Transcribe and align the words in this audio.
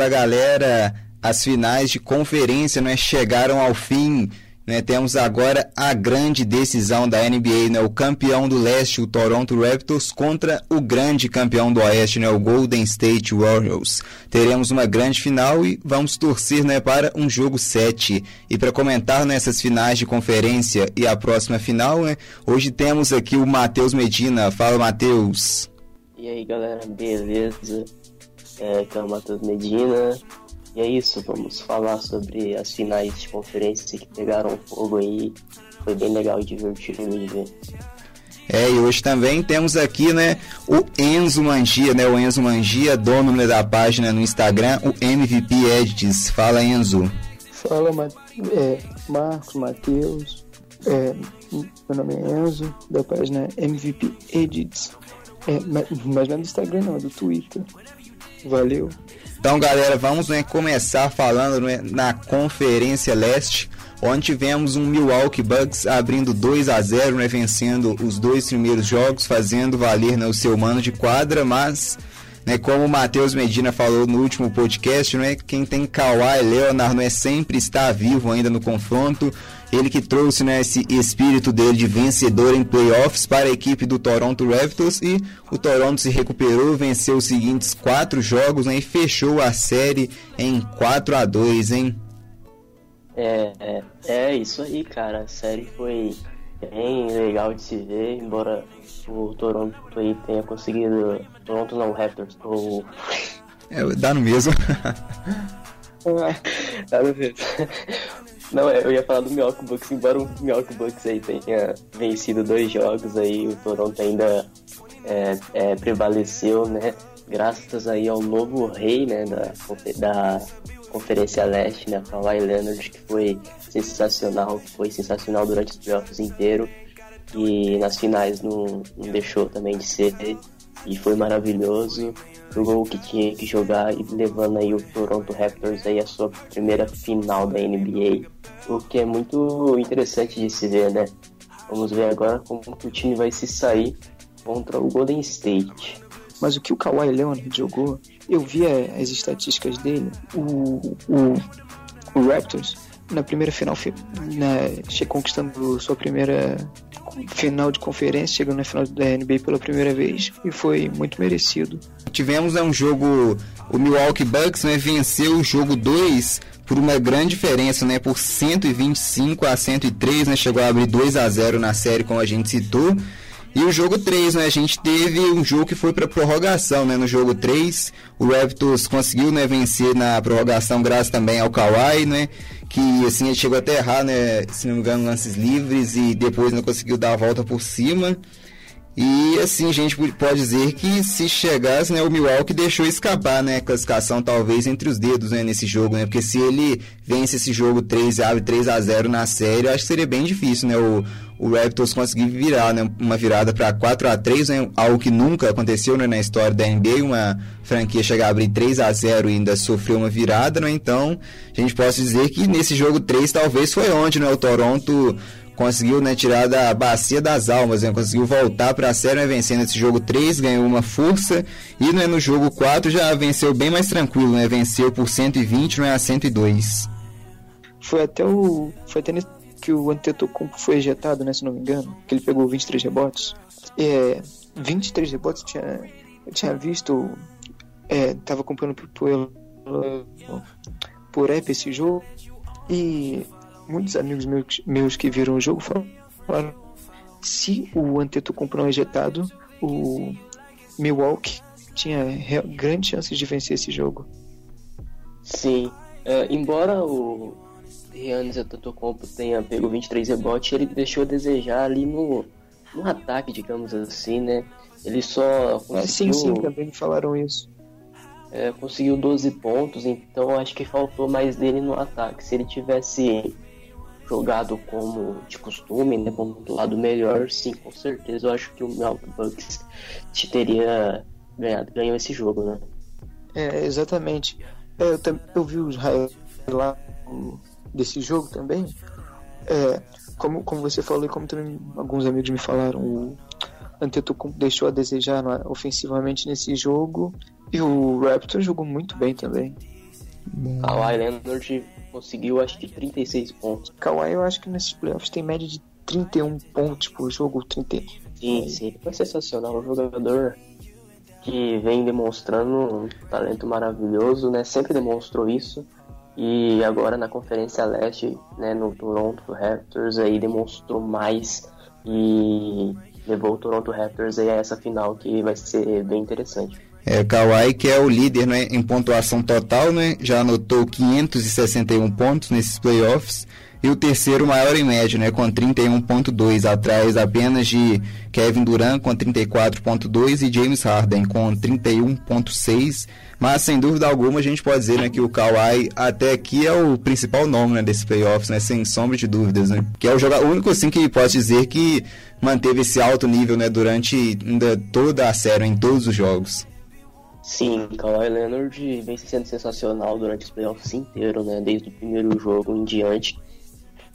Fala 0.00 0.08
galera, 0.08 0.94
as 1.22 1.44
finais 1.44 1.90
de 1.90 2.00
conferência 2.00 2.80
né, 2.80 2.96
chegaram 2.96 3.60
ao 3.60 3.74
fim. 3.74 4.30
Né, 4.66 4.80
temos 4.80 5.14
agora 5.14 5.70
a 5.76 5.92
grande 5.92 6.42
decisão 6.42 7.06
da 7.06 7.18
NBA, 7.28 7.68
né, 7.70 7.80
o 7.82 7.90
campeão 7.90 8.48
do 8.48 8.56
leste, 8.56 9.02
o 9.02 9.06
Toronto 9.06 9.60
Raptors, 9.60 10.10
contra 10.10 10.62
o 10.70 10.80
grande 10.80 11.28
campeão 11.28 11.70
do 11.70 11.80
oeste, 11.80 12.18
né, 12.18 12.30
o 12.30 12.40
Golden 12.40 12.82
State 12.84 13.34
Warriors. 13.34 14.00
Teremos 14.30 14.70
uma 14.70 14.86
grande 14.86 15.20
final 15.20 15.66
e 15.66 15.78
vamos 15.84 16.16
torcer 16.16 16.64
né, 16.64 16.80
para 16.80 17.12
um 17.14 17.28
jogo 17.28 17.58
7. 17.58 18.24
E 18.48 18.56
para 18.56 18.72
comentar 18.72 19.26
nessas 19.26 19.60
finais 19.60 19.98
de 19.98 20.06
conferência 20.06 20.88
e 20.96 21.06
a 21.06 21.14
próxima 21.14 21.58
final, 21.58 22.04
né, 22.04 22.16
hoje 22.46 22.70
temos 22.70 23.12
aqui 23.12 23.36
o 23.36 23.46
Matheus 23.46 23.92
Medina. 23.92 24.50
Fala, 24.50 24.78
Matheus. 24.78 25.68
E 26.16 26.26
aí, 26.26 26.42
galera, 26.46 26.80
beleza? 26.86 27.84
É, 28.60 28.84
que 28.84 28.98
é 28.98 29.02
o 29.02 29.08
Matheus 29.08 29.40
Medina. 29.42 30.18
E 30.76 30.80
é 30.80 30.86
isso, 30.86 31.22
vamos 31.26 31.60
falar 31.60 31.98
sobre 31.98 32.54
as 32.56 32.72
finais 32.72 33.20
de 33.20 33.28
conferência 33.28 33.98
que 33.98 34.06
pegaram 34.06 34.58
fogo 34.66 34.98
aí. 34.98 35.32
Foi 35.82 35.94
bem 35.94 36.12
legal 36.12 36.38
e 36.38 36.44
divertido 36.44 37.08
de 37.08 37.26
ver. 37.26 37.44
É, 38.52 38.68
e 38.68 38.78
hoje 38.78 39.02
também 39.02 39.42
temos 39.42 39.76
aqui, 39.76 40.12
né, 40.12 40.36
o 40.66 40.84
Enzo 41.00 41.42
Mangia, 41.42 41.94
né, 41.94 42.06
o 42.06 42.18
Enzo 42.18 42.42
Mangia, 42.42 42.96
dono 42.96 43.30
né, 43.32 43.46
da 43.46 43.62
página 43.62 44.12
no 44.12 44.20
Instagram, 44.20 44.80
o 44.82 45.04
MVP 45.04 45.54
Edits. 45.54 46.30
Fala, 46.30 46.62
Enzo. 46.62 47.10
Fala, 47.52 47.90
é, 48.52 48.78
Marcos, 49.08 49.54
Matheus. 49.54 50.46
É, 50.86 51.14
meu 51.52 51.96
nome 51.96 52.14
é 52.14 52.40
Enzo, 52.40 52.74
da 52.90 53.04
página 53.04 53.48
MVP 53.56 54.12
Edits. 54.32 54.92
É, 55.46 55.60
mas, 55.66 55.86
mas 56.04 56.28
não 56.28 56.34
é 56.34 56.38
do 56.38 56.42
Instagram, 56.42 56.82
não, 56.82 56.96
é 56.96 56.98
do 56.98 57.10
Twitter. 57.10 57.62
Valeu. 58.44 58.88
Então, 59.38 59.58
galera, 59.58 59.96
vamos 59.96 60.28
né, 60.28 60.42
começar 60.42 61.10
falando 61.10 61.60
né, 61.60 61.80
na 61.82 62.12
Conferência 62.12 63.14
Leste, 63.14 63.70
onde 64.02 64.26
tivemos 64.26 64.76
um 64.76 64.84
Milwaukee 64.84 65.42
Bucks 65.42 65.86
abrindo 65.86 66.34
2 66.34 66.68
a 66.68 66.80
0 66.80 67.16
né, 67.16 67.26
vencendo 67.26 67.96
os 68.02 68.18
dois 68.18 68.46
primeiros 68.46 68.86
jogos, 68.86 69.26
fazendo 69.26 69.78
valer 69.78 70.18
né, 70.18 70.26
o 70.26 70.34
seu 70.34 70.56
mano 70.58 70.82
de 70.82 70.92
quadra, 70.92 71.44
mas 71.44 71.98
né, 72.44 72.58
como 72.58 72.84
o 72.84 72.88
Matheus 72.88 73.34
Medina 73.34 73.72
falou 73.72 74.06
no 74.06 74.18
último 74.20 74.50
podcast, 74.50 75.16
não 75.16 75.24
é 75.24 75.34
quem 75.34 75.64
tem 75.64 75.86
Kawhi 75.86 76.42
Leonard 76.42 76.94
não 76.94 77.02
é 77.02 77.10
sempre 77.10 77.56
está 77.56 77.92
vivo 77.92 78.30
ainda 78.30 78.50
no 78.50 78.60
confronto. 78.60 79.32
Ele 79.72 79.88
que 79.88 80.00
trouxe 80.00 80.42
né, 80.42 80.60
esse 80.60 80.84
espírito 80.90 81.52
dele 81.52 81.76
de 81.76 81.86
vencedor 81.86 82.54
em 82.54 82.64
playoffs 82.64 83.24
para 83.24 83.46
a 83.46 83.52
equipe 83.52 83.86
do 83.86 83.98
Toronto 83.98 84.48
Raptors 84.50 85.00
e 85.00 85.18
o 85.50 85.56
Toronto 85.56 86.00
se 86.00 86.10
recuperou, 86.10 86.76
venceu 86.76 87.16
os 87.16 87.24
seguintes 87.24 87.72
quatro 87.72 88.20
jogos 88.20 88.66
né, 88.66 88.76
e 88.76 88.82
fechou 88.82 89.40
a 89.40 89.52
série 89.52 90.10
em 90.36 90.60
4 90.60 91.16
a 91.16 91.24
2 91.24 91.70
hein? 91.70 91.96
É, 93.16 93.52
é, 93.60 93.82
é 94.06 94.34
isso 94.34 94.62
aí, 94.62 94.82
cara. 94.82 95.20
A 95.20 95.28
série 95.28 95.66
foi 95.76 96.16
bem 96.60 97.06
legal 97.06 97.54
de 97.54 97.62
se 97.62 97.76
ver, 97.76 98.16
embora 98.16 98.64
o 99.06 99.34
Toronto 99.34 99.76
aí 99.96 100.16
tenha 100.26 100.42
conseguido. 100.42 101.24
Toronto 101.44 101.76
não, 101.76 101.92
Raptors. 101.92 102.36
O... 102.44 102.82
É, 103.70 103.84
dá 103.94 104.14
no 104.14 104.20
mesmo. 104.20 104.52
dá 106.90 107.02
no 107.02 107.14
mesmo. 107.14 107.36
Não, 108.52 108.68
é, 108.68 108.84
eu 108.84 108.90
ia 108.90 109.02
falar 109.02 109.20
do 109.20 109.30
Milwaukee 109.30 109.64
Bucks, 109.64 109.90
embora 109.92 110.20
o 110.20 110.28
Milwaukee 110.40 110.74
Bucks 110.74 111.06
aí 111.06 111.20
tenha 111.20 111.74
vencido 111.96 112.42
dois 112.42 112.70
jogos 112.70 113.16
aí, 113.16 113.46
o 113.46 113.56
Toronto 113.56 114.00
ainda 114.02 114.46
é, 115.04 115.38
é, 115.54 115.76
prevaleceu, 115.76 116.66
né? 116.66 116.94
Graças 117.28 117.86
aí 117.86 118.08
ao 118.08 118.20
novo 118.20 118.66
rei, 118.66 119.06
né, 119.06 119.24
da, 119.24 119.52
da 119.96 120.40
Conferência 120.90 121.44
Leste, 121.44 121.88
né, 121.88 122.02
Kawhi 122.10 122.40
Leonard, 122.40 122.90
que 122.90 122.98
foi 123.02 123.38
sensacional, 123.70 124.58
foi 124.58 124.90
sensacional 124.90 125.46
durante 125.46 125.70
os 125.70 125.76
playoffs 125.76 126.18
inteiro 126.18 126.68
e 127.32 127.78
nas 127.78 127.96
finais 127.96 128.42
não, 128.42 128.82
não 128.96 129.12
deixou 129.12 129.46
também 129.46 129.78
de 129.78 129.86
ser 129.86 130.12
e 130.86 130.96
foi 130.96 131.14
maravilhoso. 131.14 132.12
Jogou 132.52 132.82
o 132.82 132.84
que 132.84 132.98
tinha 132.98 133.34
que 133.34 133.46
jogar 133.46 133.94
e 133.94 134.02
levando 134.10 134.58
aí 134.58 134.74
o 134.74 134.82
Toronto 134.92 135.32
Raptors 135.32 135.86
aí 135.86 136.00
a 136.00 136.06
sua 136.06 136.28
primeira 136.28 136.88
final 136.88 137.46
da 137.46 137.60
NBA, 137.60 138.28
o 138.68 138.78
que 138.78 138.98
é 138.98 139.04
muito 139.04 139.78
interessante 139.78 140.40
de 140.40 140.50
se 140.50 140.66
ver, 140.66 140.90
né? 140.92 141.04
Vamos 141.70 141.92
ver 141.92 142.10
agora 142.10 142.40
como 142.40 142.60
o 142.84 142.90
time 142.90 143.14
vai 143.14 143.30
se 143.30 143.46
sair 143.46 143.96
contra 144.44 144.80
o 144.80 144.88
Golden 144.88 145.20
State. 145.20 146.02
Mas 146.40 146.56
o 146.56 146.60
que 146.60 146.72
o 146.72 146.76
Kawhi 146.76 147.10
Leonard 147.10 147.48
jogou, 147.54 148.00
eu 148.28 148.40
vi 148.40 148.66
as 148.66 149.10
estatísticas 149.10 149.78
dele, 149.78 150.10
o, 150.34 150.80
o, 151.08 152.18
o 152.18 152.28
Raptors 152.28 152.74
na 153.12 153.22
primeira 153.22 153.52
final, 153.52 153.76
né, 154.32 154.82
conquistando 155.08 155.80
sua 155.80 155.96
primeira 155.96 156.56
final 157.28 157.70
de 157.70 157.78
conferência, 157.78 158.36
chegando 158.36 158.58
na 158.58 158.64
final 158.64 158.86
da 158.86 159.04
NBA 159.04 159.40
pela 159.44 159.58
primeira 159.58 159.94
vez 159.94 160.32
e 160.44 160.50
foi 160.50 160.90
muito 160.94 161.20
merecido. 161.20 161.78
Tivemos 162.12 162.54
né, 162.54 162.62
um 162.62 162.72
jogo, 162.72 163.36
o 163.70 163.78
Milwaukee 163.78 164.24
Bucks 164.24 164.64
né, 164.64 164.76
venceu 164.76 165.36
o 165.36 165.44
jogo 165.44 165.76
2 165.76 166.40
por 166.66 166.78
uma 166.78 166.98
grande 166.98 167.30
diferença, 167.30 167.84
né, 167.84 167.98
por 167.98 168.18
125 168.18 169.46
a 169.46 169.56
103, 169.56 170.28
né, 170.28 170.36
chegou 170.36 170.62
a 170.62 170.68
abrir 170.68 170.86
2 170.86 171.16
a 171.16 171.28
0 171.28 171.58
na 171.58 171.74
série, 171.74 172.04
como 172.04 172.20
a 172.20 172.26
gente 172.26 172.48
citou. 172.48 172.96
E 173.54 173.64
o 173.64 173.72
jogo 173.72 173.98
3, 173.98 174.36
né? 174.36 174.44
A 174.44 174.50
gente 174.50 174.78
teve 174.80 175.18
um 175.20 175.44
jogo 175.44 175.66
que 175.66 175.74
foi 175.74 175.92
para 175.92 176.06
prorrogação, 176.06 176.86
né? 176.86 176.96
No 176.96 177.06
jogo 177.06 177.34
3, 177.34 177.92
o 178.18 178.26
Raptors 178.26 178.86
conseguiu, 178.86 179.32
né, 179.32 179.46
vencer 179.46 179.94
na 179.94 180.20
prorrogação 180.22 180.82
graças 180.82 181.10
também 181.10 181.40
ao 181.40 181.50
Kawhi, 181.50 182.06
né? 182.06 182.28
Que 182.68 183.04
assim 183.04 183.26
ele 183.26 183.34
chegou 183.34 183.58
até 183.58 183.78
errar, 183.78 184.04
né, 184.04 184.44
se 184.52 184.68
não 184.68 184.74
me 184.74 184.80
engano, 184.80 185.04
lances 185.04 185.34
livres 185.34 185.96
e 185.96 186.14
depois 186.14 186.52
não 186.52 186.62
conseguiu 186.62 186.96
dar 186.96 187.14
a 187.14 187.16
volta 187.16 187.42
por 187.42 187.60
cima. 187.60 188.16
E 188.96 189.38
assim, 189.38 189.68
a 189.68 189.72
gente 189.72 189.96
pode 189.96 190.40
dizer 190.40 190.72
que 190.72 191.02
se 191.04 191.28
chegasse, 191.28 191.92
né, 191.92 192.02
o 192.02 192.10
Milwaukee 192.10 192.52
deixou 192.52 192.84
escapar, 192.84 193.42
né, 193.42 193.56
a 193.56 193.60
classificação 193.60 194.20
talvez 194.20 194.66
entre 194.66 194.88
os 194.88 194.98
dedos, 194.98 195.30
né, 195.30 195.42
nesse 195.42 195.66
jogo, 195.66 195.96
né? 195.96 196.04
Porque 196.04 196.20
se 196.20 196.38
ele 196.38 196.80
vence 197.06 197.36
esse 197.36 197.52
jogo 197.52 197.82
3 197.82 198.18
e 198.18 198.22
abre 198.22 198.40
3 198.40 198.68
a 198.68 198.80
0 198.80 199.08
na 199.08 199.26
série, 199.26 199.68
acho 199.68 199.78
que 199.78 199.86
seria 199.86 200.06
bem 200.06 200.24
difícil, 200.24 200.68
né, 200.68 200.76
o, 200.76 201.04
o 201.38 201.54
Raptors 201.54 201.94
conseguir 201.94 202.26
virar, 202.26 202.74
né, 202.74 202.90
uma 203.00 203.16
virada 203.16 203.54
para 203.54 203.72
4 203.72 204.08
a 204.08 204.16
3, 204.16 204.48
né, 204.48 204.68
algo 204.76 204.98
que 204.98 205.10
nunca 205.10 205.48
aconteceu, 205.48 205.96
né, 205.96 206.06
na 206.06 206.18
história 206.18 206.54
da 206.54 206.66
NBA, 206.66 207.02
uma 207.02 207.38
franquia 207.62 208.02
chegar 208.02 208.26
a 208.26 208.30
abrir 208.30 208.48
3 208.48 208.80
a 208.80 208.92
0 208.92 209.30
e 209.30 209.34
ainda 209.34 209.54
sofreu 209.54 209.98
uma 209.98 210.10
virada, 210.10 210.60
né? 210.60 210.70
Então, 210.70 211.18
a 211.56 211.60
gente 211.60 211.74
pode 211.74 211.94
dizer 211.94 212.28
que 212.28 212.46
nesse 212.46 212.74
jogo 212.74 212.98
3 212.98 213.30
talvez 213.30 213.72
foi 213.72 213.90
onde, 213.90 214.18
né, 214.18 214.28
o 214.28 214.36
Toronto 214.36 215.16
conseguiu 215.60 216.00
né, 216.00 216.16
tirar 216.16 216.48
da 216.48 216.72
bacia 216.72 217.20
das 217.20 217.50
almas, 217.50 217.82
né, 217.82 217.92
conseguiu 217.92 218.24
voltar 218.24 218.72
para 218.72 218.88
a 218.88 218.94
série, 218.94 219.20
né, 219.20 219.26
vencendo 219.26 219.62
esse 219.62 219.78
jogo 219.78 220.00
3, 220.00 220.40
ganhou 220.40 220.64
uma 220.64 220.80
força 220.80 221.44
e 221.78 221.92
né, 221.92 222.06
no 222.06 222.18
jogo 222.18 222.50
4 222.50 222.90
já 222.90 223.14
venceu 223.14 223.52
bem 223.52 223.68
mais 223.68 223.86
tranquilo, 223.86 224.32
né, 224.32 224.48
venceu 224.48 224.90
por 224.90 225.06
120 225.06 225.82
né, 225.82 225.92
a 225.92 225.98
102. 225.98 226.88
Foi 227.78 228.02
até 228.02 228.24
o 228.24 228.72
foi 228.86 229.02
até 229.02 229.12
que 229.60 229.70
o 229.70 229.90
Antetokounmpo 229.90 230.58
foi 230.58 230.76
ejetado, 230.76 231.26
né, 231.26 231.34
se 231.34 231.44
não 231.44 231.52
me 231.52 231.60
engano, 231.60 231.94
que 232.06 232.14
ele 232.14 232.22
pegou 232.22 232.48
23 232.48 232.82
rebotes. 232.82 233.34
É, 233.76 234.22
23 234.56 235.12
rebotes 235.12 235.42
tinha 235.42 235.78
eu 236.26 236.32
tinha 236.32 236.54
visto 236.54 237.10
é, 237.86 238.14
tava 238.24 238.40
acompanhando 238.40 238.76
por, 238.76 238.88
por, 238.88 239.30
por 241.12 241.30
app 241.30 241.52
esse 241.52 241.70
jogo 241.70 242.02
e 242.70 243.26
muitos 243.70 243.96
amigos 243.96 244.26
meus, 244.26 244.60
meus 244.66 244.96
que 244.96 245.10
viram 245.10 245.36
o 245.36 245.40
jogo 245.40 245.60
falaram 245.60 246.54
se 247.22 247.70
o 247.74 248.00
Antetokounmpo 248.00 248.56
não 248.56 248.66
é 248.66 248.68
ejetado, 248.70 249.30
o 249.60 250.14
Milwaukee 250.78 251.40
tinha 251.74 252.04
grandes 252.44 252.90
chances 252.90 253.18
de 253.18 253.24
vencer 253.26 253.54
esse 253.54 253.70
jogo. 253.70 254.06
Sim, 255.22 255.70
é, 256.04 256.26
embora 256.32 256.82
o 256.82 257.34
Giannis 257.94 258.36
Antetokounmpo 258.36 259.06
tenha 259.06 259.42
pego 259.42 259.68
23 259.68 260.08
rebotes, 260.08 260.52
ele 260.52 260.66
deixou 260.66 261.02
a 261.02 261.06
desejar 261.06 261.64
ali 261.64 261.84
no, 261.84 262.24
no 262.74 262.88
ataque, 262.88 263.32
digamos 263.32 263.74
assim, 263.74 264.20
né? 264.20 264.44
Ele 264.84 265.02
só 265.02 265.58
conseguiu... 265.58 265.76
É, 265.78 265.86
sim, 265.86 266.12
sim, 266.12 266.34
também 266.34 266.66
me 266.66 266.72
falaram 266.72 267.14
isso. 267.14 267.50
É, 268.32 268.52
conseguiu 268.52 268.96
12 268.96 269.30
pontos, 269.32 269.84
então 269.84 270.38
acho 270.38 270.54
que 270.54 270.64
faltou 270.64 271.08
mais 271.08 271.36
dele 271.36 271.60
no 271.60 271.74
ataque. 271.74 272.24
Se 272.24 272.34
ele 272.34 272.44
tivesse 272.44 273.34
jogado 274.10 274.58
como 274.66 275.22
de 275.28 275.38
costume, 275.38 275.96
né, 275.96 276.10
como 276.10 276.34
do 276.40 276.56
lado 276.56 276.76
melhor, 276.76 277.30
sim, 277.30 277.54
com 277.54 277.70
certeza 277.70 278.26
eu 278.26 278.32
acho 278.32 278.52
que 278.54 278.64
o 278.64 278.68
Milwaukee 278.68 279.06
Bucks 279.16 279.64
te 280.12 280.28
teria 280.28 281.06
ganhado, 281.38 281.72
ganhou 281.72 281.94
esse 281.94 282.12
jogo, 282.12 282.42
né? 282.42 282.58
É, 283.36 283.64
exatamente. 283.64 284.36
É, 284.76 284.94
eu, 284.94 285.20
eu 285.36 285.44
vi 285.44 285.58
os 285.58 285.76
highlights 285.76 286.16
desse 287.72 288.00
jogo 288.00 288.28
também. 288.28 288.66
É, 289.46 289.80
como, 290.18 290.42
como 290.42 290.60
você 290.60 290.82
falou 290.82 291.04
e 291.04 291.08
como 291.08 291.28
também 291.28 291.60
alguns 291.76 292.04
amigos 292.04 292.30
me 292.30 292.38
falaram, 292.38 292.80
o 292.80 293.16
Antetokounmpo 293.80 294.36
deixou 294.36 294.66
a 294.66 294.72
desejar 294.72 295.24
ofensivamente 295.46 296.26
nesse 296.26 296.56
jogo 296.56 297.14
E 297.52 297.60
o 297.60 298.00
Raptor 298.00 298.40
jogou 298.40 298.66
muito 298.66 298.96
bem 298.96 299.14
também. 299.14 299.54
Bom. 300.26 300.60
Kawhi 300.62 300.96
Leonard 300.96 301.64
conseguiu 301.90 302.40
acho 302.40 302.58
que 302.58 302.68
36 302.68 303.32
pontos. 303.32 303.72
Kawhi 303.78 304.12
eu 304.12 304.22
acho 304.22 304.40
que 304.40 304.48
nesses 304.48 304.72
playoffs 304.72 305.10
tem 305.10 305.22
média 305.22 305.46
de 305.46 305.60
31 305.86 306.38
pontos 306.38 306.88
por 306.88 307.10
jogo, 307.10 307.44
30. 307.44 307.82
Sim, 308.14 308.48
sim, 308.48 308.76
foi 308.82 308.92
sensacional, 308.92 309.58
um 309.58 309.62
jogador 309.62 310.36
que 311.22 311.58
vem 311.58 311.84
demonstrando 311.84 312.84
um 312.84 312.88
talento 313.08 313.46
maravilhoso, 313.46 314.30
né? 314.30 314.44
Sempre 314.44 314.72
demonstrou 314.72 315.28
isso. 315.28 315.66
E 316.16 316.62
agora 316.64 316.96
na 316.96 317.08
Conferência 317.08 317.64
Leste, 317.64 318.18
né, 318.36 318.52
no 318.52 318.74
Toronto 318.74 319.32
Raptors 319.32 319.98
aí 319.98 320.18
demonstrou 320.18 320.80
mais 320.80 321.48
e 321.84 322.74
levou 323.06 323.34
o 323.34 323.38
Toronto 323.38 323.70
Raptors 323.70 324.18
aí 324.18 324.28
a 324.28 324.34
essa 324.34 324.56
final 324.56 324.96
que 324.96 325.22
vai 325.22 325.36
ser 325.36 325.84
bem 325.84 326.02
interessante. 326.02 326.69
É, 326.90 327.04
Kawhi, 327.04 327.54
que 327.54 327.68
é 327.68 327.78
o 327.78 327.88
líder 327.88 328.26
né, 328.26 328.48
em 328.50 328.60
pontuação 328.60 329.22
total, 329.22 329.72
né, 329.72 329.94
já 330.00 330.22
anotou 330.22 330.66
561 330.66 331.88
pontos 331.88 332.30
nesses 332.30 332.58
playoffs 332.58 333.28
e 333.62 333.68
o 333.68 333.76
terceiro 333.76 334.26
maior 334.26 334.56
em 334.56 334.64
média, 334.64 334.98
né, 334.98 335.12
com 335.12 335.30
31.2, 335.30 336.50
atrás 336.50 336.96
apenas 336.96 337.46
de 337.46 337.80
Kevin 338.10 338.42
Durant 338.42 338.80
com 338.80 338.90
34.2 338.90 340.28
e 340.28 340.32
James 340.32 340.64
Harden 340.64 341.04
com 341.04 341.32
31.6. 341.36 342.88
Mas 343.20 343.42
sem 343.42 343.60
dúvida 343.60 343.86
alguma 343.86 344.18
a 344.18 344.22
gente 344.22 344.42
pode 344.42 344.58
dizer 344.58 344.78
né, 344.78 344.88
que 344.88 345.00
o 345.00 345.08
Kawhi 345.08 345.68
até 345.76 346.10
aqui 346.10 346.44
é 346.44 346.52
o 346.52 346.76
principal 346.76 347.24
nome 347.24 347.54
né, 347.54 347.62
desses 347.62 347.84
playoffs, 347.84 348.30
né, 348.30 348.40
sem 348.40 348.64
sombra 348.64 348.96
de 348.96 349.06
dúvidas, 349.06 349.50
né, 349.50 349.64
que 349.78 349.86
é 349.86 349.94
o 349.94 349.98
jogador 350.00 350.26
único 350.26 350.50
assim 350.50 350.70
que 350.70 350.88
pode 350.88 351.12
dizer 351.12 351.46
que 351.46 351.84
manteve 352.20 352.62
esse 352.62 352.82
alto 352.82 353.06
nível 353.06 353.36
né, 353.36 353.48
durante 353.48 354.18
ainda 354.26 354.56
toda 354.72 355.08
a 355.08 355.14
série, 355.14 355.44
em 355.44 355.56
todos 355.56 355.86
os 355.86 355.94
jogos. 355.94 356.49
Sim, 357.30 357.68
Kawhi 357.78 358.08
Leonard 358.08 358.82
vem 358.82 358.96
sendo 358.96 359.24
sensacional 359.24 359.96
durante 359.96 360.24
os 360.24 360.30
playoffs 360.30 360.74
inteiro, 360.74 361.22
né? 361.22 361.40
Desde 361.40 361.68
o 361.68 361.72
primeiro 361.72 362.18
jogo 362.18 362.56
em 362.56 362.64
diante. 362.64 363.16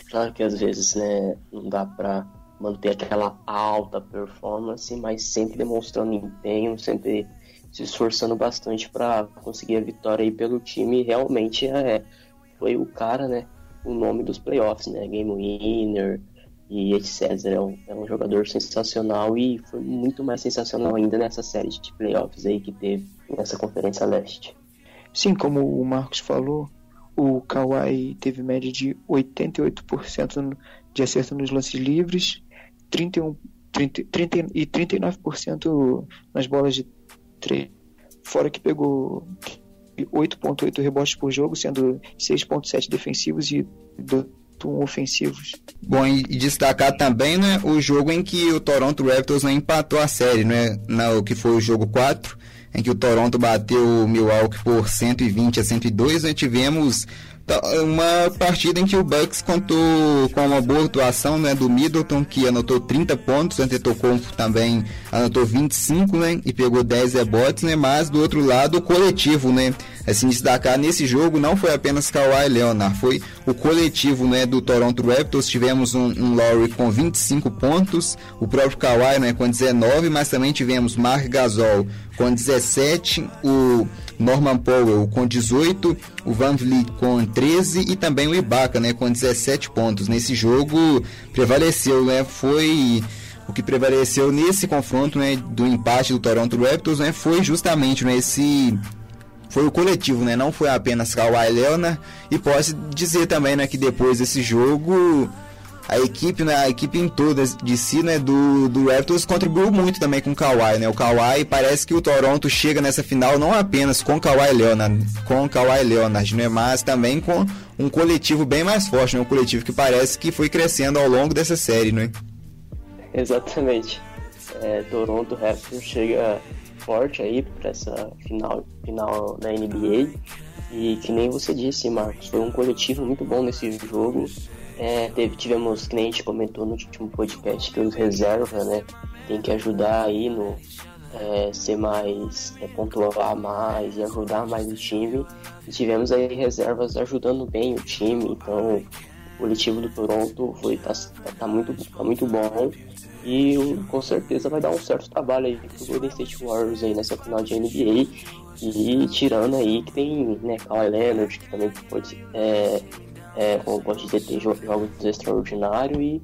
Claro 0.09 0.31
que 0.31 0.41
às 0.41 0.57
vezes, 0.57 0.95
né, 0.95 1.37
não 1.51 1.67
dá 1.67 1.85
pra 1.85 2.25
manter 2.61 2.91
aquela 2.91 3.37
alta 3.45 3.99
performance, 3.99 4.95
mas 4.95 5.23
sempre 5.23 5.57
demonstrando 5.57 6.13
empenho, 6.13 6.79
sempre 6.79 7.27
se 7.73 7.83
esforçando 7.83 8.37
bastante 8.37 8.89
para 8.89 9.25
conseguir 9.43 9.75
a 9.75 9.81
vitória 9.81 10.23
aí 10.23 10.31
pelo 10.31 10.61
time. 10.61 11.03
Realmente 11.03 11.67
é, 11.67 12.05
foi 12.57 12.77
o 12.77 12.85
cara, 12.85 13.27
né? 13.27 13.45
O 13.83 13.93
nome 13.93 14.23
dos 14.23 14.39
playoffs, 14.39 14.87
né? 14.87 15.05
Game 15.09 15.29
winner, 15.35 16.21
e 16.69 16.94
etc. 16.94 17.45
É 17.45 17.59
um, 17.59 17.77
é 17.88 17.95
um 17.95 18.07
jogador 18.07 18.47
sensacional 18.47 19.38
e 19.38 19.59
foi 19.69 19.79
muito 19.79 20.23
mais 20.23 20.41
sensacional 20.41 20.95
ainda 20.95 21.17
nessa 21.17 21.44
série 21.44 21.69
de 21.69 21.94
playoffs 21.94 22.45
aí 22.45 22.59
que 22.59 22.71
teve 22.71 23.07
nessa 23.29 23.57
Conferência 23.57 24.06
Leste. 24.06 24.56
Sim, 25.13 25.33
como 25.33 25.79
o 25.79 25.85
Marcos 25.85 26.19
falou, 26.19 26.69
o 27.15 27.41
Kawhi 27.41 28.15
teve 28.15 28.44
média 28.44 28.71
de 28.71 28.95
88% 29.07 30.57
de 30.94 31.03
acerto 31.03 31.35
nos 31.35 31.51
lances 31.51 31.79
livres, 31.79 32.44
31, 32.89 33.35
30, 33.71 34.03
30 34.11 34.38
e 34.53 34.65
39% 34.65 36.06
nas 36.33 36.47
bolas 36.47 36.75
de 36.75 36.85
3. 37.39 37.69
Fora 38.23 38.50
que 38.50 38.59
pegou 38.59 39.27
8.8 39.97 40.81
rebotes 40.81 41.15
por 41.15 41.31
jogo, 41.31 41.56
sendo 41.56 42.01
6.7 42.18 42.89
defensivos 42.89 43.51
e 43.51 43.65
ofensivos. 44.63 45.56
Bom, 45.81 46.06
e 46.06 46.24
destacar 46.24 46.96
também 46.96 47.38
né, 47.38 47.60
o 47.63 47.80
jogo 47.81 48.12
em 48.12 48.24
que 48.24 48.52
o 48.52 48.60
Toronto 48.60 49.06
Raptors 49.06 49.44
né, 49.44 49.52
empatou 49.52 50.00
a 50.00 50.07
série, 50.07 50.44
né, 50.44 50.80
na, 50.88 51.22
que 51.24 51.36
foi 51.36 51.52
o 51.52 51.62
jogo 51.62 51.88
4, 51.88 52.38
em 52.74 52.81
que 52.81 52.90
o 52.90 52.96
Toronto 52.96 53.38
bateu 53.38 54.04
o 54.04 54.07
Milwaukee 54.07 54.63
por 54.63 54.90
120 54.90 55.60
a 55.60 55.63
102. 55.63 56.24
Né, 56.24 56.34
tivemos 56.34 57.06
uma 57.83 58.31
partida 58.39 58.80
em 58.80 58.86
que 58.86 58.97
o 58.97 59.03
Bucks 59.03 59.44
contou 59.44 59.77
com 60.33 60.47
uma 60.47 60.62
boa 60.62 60.86
atuação 60.86 61.38
né, 61.38 61.53
do 61.53 61.69
Middleton, 61.69 62.25
que 62.25 62.47
anotou 62.47 62.80
30 62.80 63.15
pontos, 63.18 63.59
Antetokounmpo 63.59 64.33
também 64.33 64.83
anotou 65.12 65.45
25, 65.45 66.18
né, 66.18 66.42
e 66.44 66.51
pegou 66.51 66.83
10 66.83 67.13
rebotes, 67.13 67.63
né, 67.63 67.75
mas 67.75 68.09
do 68.09 68.19
outro 68.19 68.44
lado 68.44 68.80
o 68.80 68.81
coletivo, 68.81 69.51
né, 69.51 69.75
assim, 70.07 70.27
destacar 70.27 70.80
nesse 70.80 71.06
jogo 71.06 71.39
não 71.39 71.56
foi 71.56 71.71
apenas 71.71 72.09
Kawhi 72.09 72.50
Leonard, 72.50 72.97
foi 73.00 73.21
o 73.45 73.53
coletivo, 73.53 74.27
né, 74.27 74.47
do 74.47 74.59
Toronto 74.59 75.06
Raptors, 75.06 75.47
tivemos 75.47 75.94
um, 75.94 76.07
um 76.18 76.33
Lowry 76.33 76.69
com 76.71 76.89
25 76.89 77.51
pontos, 77.51 78.18
o 78.39 78.47
próprio 78.47 78.77
Kawhi, 78.77 79.19
né, 79.19 79.33
com 79.33 79.47
19, 79.47 80.09
mas 80.09 80.30
também 80.30 80.51
tivemos 80.51 80.95
Mark 80.95 81.27
Gasol 81.27 81.86
com 82.18 82.33
17, 82.33 83.30
o 83.44 83.88
Norman 84.19 84.57
Powell 84.57 85.07
com 85.07 85.25
18, 85.25 85.95
o 86.25 86.33
Van 86.33 86.56
Vliet 86.56 86.91
com 87.00 87.23
13 87.25 87.81
e 87.81 87.95
também 87.95 88.27
o 88.27 88.35
Ibaka, 88.35 88.79
né, 88.79 88.94
com 88.94 89.12
17 89.12 89.69
pontos. 89.69 90.07
Nesse 90.07 90.35
jogo 90.35 91.03
prevaleceu, 91.33 92.03
né, 92.06 92.23
foi 92.23 93.03
o 93.47 93.53
que 93.53 93.62
prevaleceu 93.62 94.31
nesse 94.31 94.67
confronto, 94.67 95.19
né, 95.19 95.35
do 95.35 95.67
empate 95.67 96.13
do 96.13 96.19
Toronto 96.19 96.57
Raptors, 96.62 97.00
né, 97.00 97.12
foi 97.12 97.44
justamente, 97.44 98.03
né, 98.03 98.17
esse 98.17 98.77
foi 99.50 99.65
o 99.65 99.71
coletivo, 99.71 100.23
né, 100.25 100.35
não 100.35 100.51
foi 100.51 100.69
apenas 100.69 101.13
Kawhi 101.15 101.50
Leonard 101.51 102.00
e 102.29 102.38
posso 102.38 102.75
dizer 102.94 103.27
também, 103.27 103.56
né, 103.56 103.68
que 103.68 103.77
depois 103.77 104.19
desse 104.19 104.41
jogo 104.41 105.29
a 105.87 105.99
equipe, 105.99 106.43
né, 106.43 106.55
a 106.55 106.69
equipe 106.69 106.97
em 106.97 107.07
toda 107.07 107.45
de 107.45 107.77
si, 107.77 108.01
né, 108.01 108.17
do, 108.17 108.67
do 108.67 108.89
Raptors 108.89 109.25
contribuiu 109.25 109.71
muito 109.71 109.99
também 109.99 110.21
com 110.21 110.31
o 110.31 110.35
Kawhi, 110.35 110.79
né? 110.79 110.89
O 110.89 110.93
Kawhi 110.93 111.45
parece 111.45 111.85
que 111.85 111.93
o 111.93 112.01
Toronto 112.01 112.49
chega 112.49 112.81
nessa 112.81 113.03
final 113.03 113.37
não 113.37 113.53
apenas 113.53 114.01
com 114.01 114.15
o 114.15 114.21
Kawhi 114.21 114.51
Leonard, 114.53 115.05
com 115.25 115.45
o 115.45 115.49
Kawhi 115.49 115.83
Leonard, 115.83 116.35
né, 116.35 116.47
mas 116.47 116.81
também 116.81 117.19
com 117.19 117.45
um 117.77 117.89
coletivo 117.89 118.45
bem 118.45 118.63
mais 118.63 118.87
forte, 118.87 119.15
né? 119.15 119.21
Um 119.21 119.25
coletivo 119.25 119.63
que 119.63 119.71
parece 119.71 120.17
que 120.17 120.31
foi 120.31 120.49
crescendo 120.49 120.97
ao 120.97 121.07
longo 121.07 121.33
dessa 121.33 121.55
série, 121.55 121.91
né? 121.91 122.11
Exatamente. 123.13 124.01
É, 124.61 124.83
Toronto 124.83 125.35
Raptors 125.35 125.83
chega 125.83 126.39
forte 126.80 127.21
aí 127.21 127.42
para 127.42 127.71
essa 127.71 128.11
final, 128.25 128.65
final 128.83 129.37
da 129.37 129.51
NBA. 129.51 130.13
E 130.71 130.97
que 130.97 131.11
nem 131.11 131.30
você 131.30 131.54
disse, 131.54 131.89
Marcos, 131.89 132.27
foi 132.27 132.39
um 132.39 132.51
coletivo 132.51 133.06
muito 133.06 133.23
bom 133.23 133.44
nesse 133.44 133.71
jogo. 133.77 134.25
É, 134.77 135.09
teve, 135.09 135.35
tivemos, 135.35 135.87
que 135.87 135.95
nem 135.95 136.05
a 136.05 136.11
gente 136.11 136.23
comentou 136.23 136.65
no 136.65 136.73
último 136.73 137.09
podcast, 137.09 137.71
que 137.71 137.79
os 137.79 137.94
reservas, 137.94 138.65
né, 138.67 138.83
tem 139.27 139.41
que 139.41 139.51
ajudar 139.51 140.03
aí 140.05 140.29
no 140.29 140.55
é, 141.13 141.49
ser 141.53 141.77
mais, 141.77 142.53
é, 142.61 142.67
pontuar 142.67 143.35
mais 143.35 143.95
e 143.97 144.03
ajudar 144.03 144.45
mais 144.45 144.67
o 144.67 144.75
time. 144.75 145.25
E 145.67 145.71
tivemos 145.71 146.11
aí 146.11 146.33
reservas 146.33 146.97
ajudando 146.97 147.45
bem 147.45 147.75
o 147.75 147.81
time, 147.81 148.25
então 148.25 148.77
o 148.77 148.85
coletivo 149.37 149.81
do 149.81 149.89
Toronto 149.89 150.55
foi, 150.61 150.77
tá, 150.77 150.91
tá, 151.37 151.47
muito, 151.47 151.73
tá 151.91 152.03
muito 152.03 152.25
bom. 152.25 152.71
E 153.23 153.79
com 153.89 154.01
certeza 154.01 154.49
vai 154.49 154.61
dar 154.61 154.69
um 154.69 154.77
certo 154.77 155.09
trabalho 155.09 155.47
aí 155.47 155.57
pro 155.57 155.85
Golden 155.87 156.09
State 156.09 156.37
Warriors 156.44 156.83
aí 156.83 156.94
nessa 156.94 157.17
final 157.17 157.41
de 157.41 157.59
NBA. 157.59 158.07
E 158.61 159.07
tirando 159.07 159.55
aí 159.55 159.81
que 159.83 159.91
tem 159.91 160.39
né, 160.41 160.57
Kawhi 160.57 160.89
Leonard, 160.89 161.39
que 161.39 161.49
também 161.49 161.71
pode 161.89 162.23
é, 162.33 162.81
é, 163.35 163.57
como 163.59 163.81
pode 163.81 164.06
dizer, 164.06 164.21
ter 164.21 164.39
jogos 164.39 164.89
extraordinários 165.04 165.99
e 165.99 166.21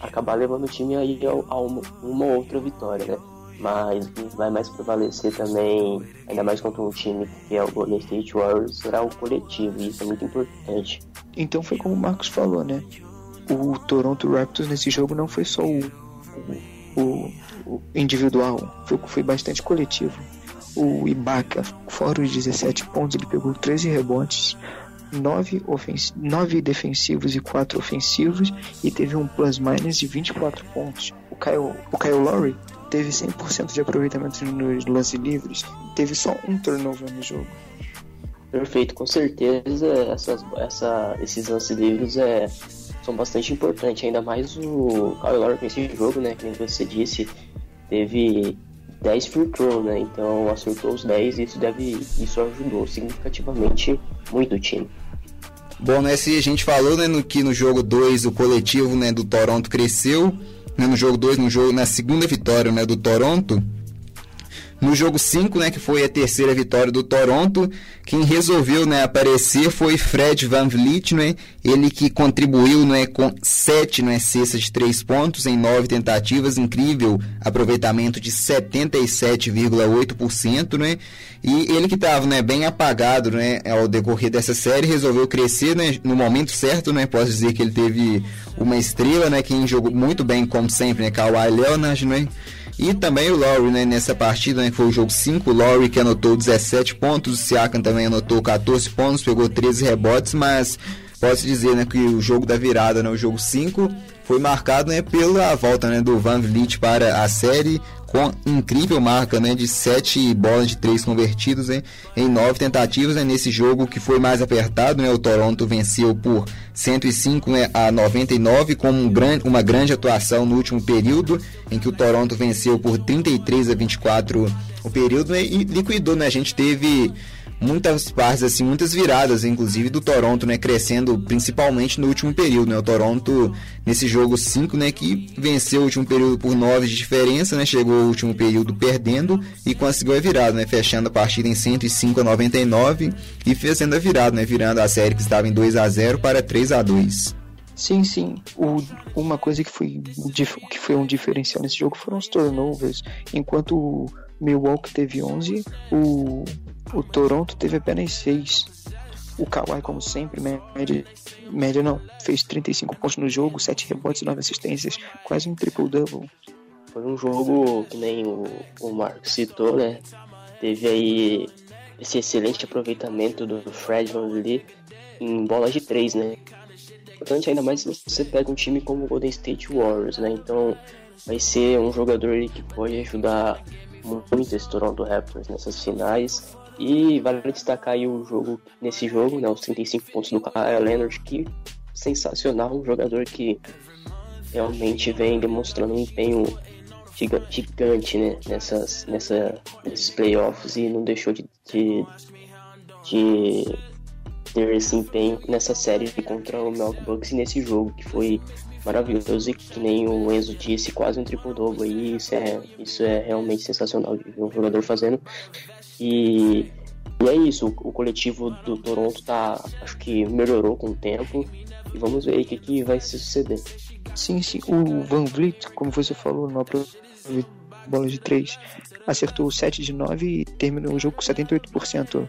acabar 0.00 0.34
levando 0.34 0.64
o 0.64 0.68
time 0.68 0.96
aí 0.96 1.18
a, 1.26 1.56
uma, 1.56 1.82
uma 2.02 2.26
outra 2.26 2.58
vitória, 2.60 3.06
né? 3.06 3.18
Mas 3.58 4.10
vai 4.34 4.50
mais 4.50 4.68
prevalecer 4.68 5.34
também, 5.34 6.02
ainda 6.28 6.42
mais 6.42 6.60
contra 6.60 6.82
um 6.82 6.90
time 6.90 7.26
que 7.48 7.56
é 7.56 7.62
o 7.62 7.70
Golden 7.70 7.98
State 7.98 8.34
Warriors, 8.34 8.78
será 8.78 9.00
o 9.02 9.14
coletivo, 9.14 9.80
e 9.80 9.88
isso 9.88 10.02
é 10.02 10.06
muito 10.06 10.24
importante. 10.24 11.00
Então 11.36 11.62
foi 11.62 11.78
como 11.78 11.94
o 11.94 11.96
Marcos 11.96 12.28
falou, 12.28 12.64
né? 12.64 12.82
O 13.48 13.78
Toronto 13.78 14.30
Raptors 14.32 14.68
nesse 14.68 14.90
jogo 14.90 15.14
não 15.14 15.28
foi 15.28 15.44
só 15.44 15.62
o, 15.62 15.80
o, 16.96 17.32
o 17.66 17.82
individual, 17.94 18.58
foi, 18.86 18.98
foi 19.06 19.22
bastante 19.22 19.62
coletivo. 19.62 20.18
O 20.76 21.06
Ibaka, 21.06 21.62
fora 21.86 22.20
os 22.20 22.32
17 22.32 22.86
pontos, 22.86 23.14
ele 23.14 23.26
pegou 23.26 23.54
13 23.54 23.88
rebotes, 23.88 24.56
9, 25.14 25.62
ofens 25.66 26.12
9 26.16 26.60
defensivos 26.60 27.34
e 27.34 27.40
4 27.40 27.78
ofensivos 27.78 28.52
e 28.82 28.90
teve 28.90 29.16
um 29.16 29.26
plus-minus 29.26 29.98
de 29.98 30.06
24 30.06 30.64
pontos. 30.66 31.12
O 31.30 31.36
Kyle, 31.36 31.74
o 31.92 31.98
Kyle 31.98 32.14
Lowry 32.14 32.56
teve 32.90 33.10
100% 33.10 33.72
de 33.72 33.80
aproveitamento 33.80 34.44
nos 34.44 34.86
lances 34.86 35.18
livres, 35.18 35.64
teve 35.96 36.14
só 36.14 36.36
um 36.48 36.58
turnover 36.58 37.12
no 37.12 37.22
jogo. 37.22 37.46
Perfeito, 38.50 38.94
com 38.94 39.06
certeza 39.06 39.88
essas, 40.12 40.44
essa, 40.58 41.16
esses 41.20 41.48
lances 41.48 41.76
livres 41.76 42.16
é, 42.16 42.46
são 43.02 43.16
bastante 43.16 43.52
importantes, 43.52 44.04
ainda 44.04 44.22
mais 44.22 44.56
o 44.56 45.16
Kyle 45.20 45.38
Lowry 45.38 45.58
nesse 45.60 45.88
jogo, 45.96 46.20
né, 46.20 46.36
que 46.36 46.46
você 46.50 46.84
disse, 46.84 47.28
teve 47.88 48.56
10 49.04 49.26
free 49.26 49.46
throw, 49.48 49.82
né, 49.82 50.00
então 50.00 50.48
acertou 50.48 50.94
os 50.94 51.04
10 51.04 51.38
e 51.38 51.42
isso, 51.44 51.58
deve, 51.58 51.98
isso 52.18 52.40
ajudou 52.40 52.86
significativamente 52.86 54.00
muito 54.32 54.56
o 54.56 54.58
time. 54.58 54.88
Bom, 55.78 56.00
né, 56.00 56.16
se 56.16 56.36
a 56.36 56.42
gente 56.42 56.64
falou 56.64 56.96
né, 56.96 57.06
no, 57.06 57.22
que 57.22 57.42
no 57.42 57.52
jogo 57.52 57.82
2 57.82 58.24
o 58.24 58.32
coletivo 58.32 58.96
né, 58.96 59.12
do 59.12 59.22
Toronto 59.22 59.68
cresceu, 59.68 60.32
né, 60.76 60.86
no 60.86 60.96
jogo 60.96 61.18
2, 61.18 61.38
no 61.38 61.50
jogo, 61.50 61.72
na 61.72 61.84
segunda 61.84 62.26
vitória 62.26 62.72
né, 62.72 62.86
do 62.86 62.96
Toronto, 62.96 63.62
No 64.84 64.94
jogo 64.94 65.18
5, 65.18 65.58
né, 65.58 65.70
que 65.70 65.80
foi 65.80 66.04
a 66.04 66.08
terceira 66.10 66.54
vitória 66.54 66.92
do 66.92 67.02
Toronto, 67.02 67.70
quem 68.04 68.22
resolveu 68.22 68.84
né, 68.84 69.02
aparecer 69.02 69.70
foi 69.70 69.96
Fred 69.96 70.46
Van 70.46 70.68
Vliet, 70.68 71.14
né, 71.14 71.34
ele 71.64 71.88
que 71.88 72.10
contribuiu 72.10 72.84
né, 72.84 73.06
com 73.06 73.34
7 73.42 74.02
né, 74.02 74.18
cestas 74.18 74.60
de 74.60 74.70
3 74.70 75.02
pontos 75.02 75.46
em 75.46 75.56
9 75.56 75.88
tentativas, 75.88 76.58
incrível 76.58 77.18
aproveitamento 77.40 78.20
de 78.20 78.30
77,8%, 78.30 80.76
né, 80.76 80.98
e 81.42 81.72
ele 81.72 81.88
que 81.88 81.94
estava 81.94 82.26
né, 82.26 82.42
bem 82.42 82.66
apagado 82.66 83.30
né, 83.30 83.60
ao 83.64 83.88
decorrer 83.88 84.30
dessa 84.30 84.52
série, 84.52 84.86
resolveu 84.86 85.26
crescer 85.26 85.74
né, 85.74 85.98
no 86.04 86.14
momento 86.14 86.52
certo, 86.52 86.92
né, 86.92 87.06
posso 87.06 87.30
dizer 87.30 87.54
que 87.54 87.62
ele 87.62 87.72
teve 87.72 88.22
uma 88.58 88.76
estrela, 88.76 89.30
né, 89.30 89.42
quem 89.42 89.66
jogou 89.66 89.90
muito 89.90 90.22
bem, 90.22 90.44
como 90.44 90.68
sempre, 90.68 91.04
né, 91.04 91.10
Kawhi 91.10 91.48
Leonard, 91.48 92.04
né, 92.04 92.28
e 92.78 92.92
também 92.92 93.30
o 93.30 93.36
Lowry, 93.36 93.70
né, 93.70 93.84
nessa 93.84 94.14
partida, 94.14 94.62
né, 94.62 94.70
que 94.70 94.76
foi 94.76 94.86
o 94.86 94.92
jogo 94.92 95.10
5, 95.10 95.50
o 95.50 95.54
Lowry 95.54 95.88
que 95.88 96.00
anotou 96.00 96.36
17 96.36 96.96
pontos, 96.96 97.34
o 97.34 97.36
Siakam 97.36 97.80
também 97.80 98.06
anotou 98.06 98.42
14 98.42 98.90
pontos, 98.90 99.22
pegou 99.22 99.48
13 99.48 99.84
rebotes, 99.84 100.34
mas 100.34 100.78
posso 101.20 101.46
dizer, 101.46 101.76
né, 101.76 101.84
que 101.84 101.98
o 101.98 102.20
jogo 102.20 102.44
da 102.44 102.56
virada, 102.56 103.02
né, 103.02 103.08
o 103.08 103.16
jogo 103.16 103.38
5, 103.38 103.90
foi 104.24 104.38
marcado, 104.38 104.90
né, 104.90 105.02
pela 105.02 105.54
volta, 105.54 105.88
né, 105.88 106.00
do 106.00 106.18
Van 106.18 106.40
Vliet 106.40 106.78
para 106.78 107.22
a 107.22 107.28
série, 107.28 107.80
com 108.06 108.32
incrível 108.46 109.00
marca 109.00 109.40
né, 109.40 109.54
de 109.54 109.66
7 109.66 110.34
bolas 110.34 110.68
de 110.68 110.76
3 110.76 111.04
convertidos 111.04 111.68
né, 111.68 111.82
em 112.16 112.28
9 112.28 112.58
tentativas 112.58 113.16
né, 113.16 113.24
nesse 113.24 113.50
jogo 113.50 113.86
que 113.86 113.98
foi 113.98 114.18
mais 114.18 114.40
apertado. 114.40 115.02
Né, 115.02 115.10
o 115.10 115.18
Toronto 115.18 115.66
venceu 115.66 116.14
por 116.14 116.44
105 116.72 117.50
né, 117.50 117.70
a 117.74 117.90
99 117.90 118.74
com 118.74 118.90
um 118.90 119.08
grande, 119.08 119.46
uma 119.46 119.62
grande 119.62 119.92
atuação 119.92 120.44
no 120.46 120.56
último 120.56 120.80
período, 120.80 121.40
em 121.70 121.78
que 121.78 121.88
o 121.88 121.92
Toronto 121.92 122.36
venceu 122.36 122.78
por 122.78 122.98
33 122.98 123.70
a 123.70 123.74
24 123.74 124.52
o 124.82 124.90
período 124.90 125.32
né, 125.32 125.42
e 125.42 125.64
liquidou. 125.64 126.14
Né, 126.14 126.26
a 126.26 126.30
gente 126.30 126.54
teve 126.54 127.12
muitas 127.64 128.10
partes, 128.10 128.42
assim, 128.42 128.62
muitas 128.62 128.92
viradas, 128.92 129.44
inclusive 129.44 129.88
do 129.88 130.00
Toronto, 130.00 130.46
né, 130.46 130.58
crescendo 130.58 131.18
principalmente 131.18 132.00
no 132.00 132.06
último 132.06 132.32
período, 132.32 132.68
né, 132.70 132.78
o 132.78 132.82
Toronto 132.82 133.52
nesse 133.84 134.06
jogo 134.06 134.36
5, 134.36 134.76
né, 134.76 134.92
que 134.92 135.26
venceu 135.36 135.80
o 135.80 135.84
último 135.84 136.04
período 136.04 136.38
por 136.38 136.54
9 136.54 136.86
de 136.86 136.94
diferença, 136.94 137.56
né, 137.56 137.64
chegou 137.64 137.94
o 137.94 138.08
último 138.08 138.34
período 138.34 138.74
perdendo 138.74 139.40
e 139.66 139.74
conseguiu 139.74 140.14
a 140.14 140.20
virada, 140.20 140.52
né, 140.52 140.66
fechando 140.66 141.08
a 141.08 141.12
partida 141.12 141.48
em 141.48 141.54
105 141.54 142.20
a 142.20 142.24
99 142.24 143.12
e 143.46 143.54
fazendo 143.54 143.94
a 143.94 143.98
virada, 143.98 144.36
né, 144.36 144.44
virando 144.44 144.80
a 144.80 144.88
série 144.88 145.14
que 145.14 145.22
estava 145.22 145.48
em 145.48 145.52
2 145.52 145.76
a 145.76 145.88
0 145.88 146.18
para 146.18 146.42
3 146.42 146.72
a 146.72 146.82
2. 146.82 147.34
Sim, 147.74 148.04
sim. 148.04 148.36
O, 148.56 148.76
uma 149.16 149.36
coisa 149.36 149.64
que 149.64 149.70
foi, 149.70 150.00
que 150.70 150.78
foi 150.78 150.94
um 150.94 151.04
diferencial 151.04 151.62
nesse 151.62 151.78
jogo 151.78 151.96
foram 151.96 152.18
os 152.18 152.28
turnovers. 152.28 153.02
Enquanto 153.32 153.76
o 153.76 154.06
Milwaukee 154.40 154.92
teve 154.92 155.22
11, 155.22 155.64
o 155.90 156.44
o 156.92 157.02
Toronto 157.02 157.56
teve 157.56 157.76
apenas 157.76 158.12
6. 158.12 158.84
O 159.36 159.46
Kawhi, 159.46 159.82
como 159.82 160.00
sempre, 160.00 160.40
média, 160.40 161.04
média 161.50 161.82
não, 161.82 162.00
fez 162.20 162.44
35 162.44 162.94
pontos 162.96 163.16
no 163.16 163.28
jogo, 163.28 163.58
7 163.58 163.88
rebotes 163.88 164.22
e 164.22 164.24
9 164.24 164.38
assistências, 164.38 164.96
quase 165.24 165.48
um 165.48 165.56
triple-double. 165.56 166.30
Foi 166.92 167.04
um 167.04 167.16
jogo 167.16 167.84
que 167.90 167.96
nem 167.96 168.24
o, 168.24 168.44
o 168.80 168.92
Marco 168.92 169.28
citou, 169.28 169.76
né? 169.76 169.98
Teve 170.60 170.86
aí 170.86 171.46
esse 171.98 172.18
excelente 172.18 172.64
aproveitamento 172.64 173.44
do 173.44 173.60
Fred 173.72 174.12
Lee 174.16 174.64
em 175.20 175.44
bolas 175.44 175.72
de 175.72 175.80
3, 175.80 176.14
né? 176.14 176.36
Importante 177.14 177.48
ainda 177.48 177.62
mais 177.62 177.80
se 177.80 178.00
você 178.06 178.24
pega 178.24 178.50
um 178.50 178.54
time 178.54 178.80
como 178.80 179.04
o 179.04 179.08
Golden 179.08 179.30
State 179.30 179.72
Warriors, 179.72 180.18
né? 180.18 180.30
Então 180.30 180.76
vai 181.26 181.40
ser 181.40 181.80
um 181.80 181.92
jogador 181.92 182.38
que 182.48 182.62
pode 182.62 183.00
ajudar 183.00 183.64
muito 184.04 184.54
esse 184.54 184.68
Toronto 184.68 185.02
Raptors 185.02 185.48
nessas 185.48 185.82
finais 185.82 186.56
e 186.78 187.20
vale 187.20 187.40
destacar 187.52 187.94
aí 187.94 188.06
o 188.06 188.24
jogo, 188.24 188.60
nesse 188.80 189.08
jogo, 189.08 189.40
né, 189.40 189.48
os 189.48 189.60
35 189.60 190.12
pontos 190.12 190.30
do 190.30 190.40
Kyle 190.40 190.78
Leonard, 190.80 191.20
que 191.20 191.46
sensacional, 191.94 192.76
um 192.76 192.84
jogador 192.84 193.24
que 193.24 193.60
realmente 194.52 195.12
vem 195.12 195.38
demonstrando 195.38 195.94
um 195.94 195.98
empenho 195.98 196.44
gigante 197.50 198.18
né, 198.18 198.36
nessas, 198.48 199.06
nessa, 199.06 199.60
nesses 199.84 200.10
playoffs 200.10 200.76
e 200.76 200.88
não 200.88 201.04
deixou 201.04 201.32
de, 201.32 201.44
de, 201.70 202.04
de 203.04 203.64
ter 204.52 204.74
esse 204.74 204.96
empenho 204.96 205.38
nessa 205.48 205.74
série 205.74 206.10
contra 206.22 206.60
o 206.60 206.70
Milwaukee 206.70 207.04
Bucks 207.04 207.30
e 207.30 207.36
nesse 207.36 207.60
jogo 207.62 207.92
que 207.94 208.04
foi 208.04 208.40
maravilhoso 208.84 209.50
e 209.50 209.54
que 209.54 209.80
nem 209.80 210.08
o 210.08 210.30
Enzo 210.32 210.54
disse, 210.54 210.92
quase 210.92 211.18
um 211.18 211.24
triple-double 211.24 211.84
aí, 211.84 212.16
isso 212.16 212.34
é, 212.34 212.60
isso 212.78 213.02
é 213.02 213.20
realmente 213.20 213.62
sensacional 213.62 214.16
de 214.16 214.24
ver 214.24 214.42
um 214.42 214.50
jogador 214.50 214.82
fazendo 214.82 215.20
e, 215.98 216.70
e 217.20 217.28
é 217.28 217.34
isso, 217.34 217.66
o, 217.66 217.92
coletivo 217.92 218.50
do 218.50 218.76
Toronto 218.76 219.22
tá, 219.22 219.62
acho 219.82 219.96
que 219.98 220.24
melhorou 220.26 220.76
com 220.76 220.88
o 220.88 220.96
tempo. 220.96 221.44
E 221.94 221.98
vamos 221.98 222.24
ver 222.24 222.34
aí 222.34 222.42
o 222.42 222.44
que, 222.44 222.58
que 222.58 222.82
vai 222.82 223.00
se 223.00 223.18
suceder. 223.18 223.60
Sim, 224.14 224.42
sim. 224.42 224.58
O 224.66 225.02
Van 225.02 225.24
Vliet, 225.24 225.68
como 225.74 225.90
você 225.90 226.12
falou, 226.12 226.50
na 226.50 226.64
bola 227.86 228.08
de 228.08 228.18
3, 228.18 228.58
acertou 229.06 229.50
7 229.50 229.82
de 229.82 229.92
9 229.92 230.26
e 230.26 230.44
terminou 230.44 230.94
o 230.94 230.98
jogo 230.98 231.16
com 231.16 231.22
78% 231.22 232.28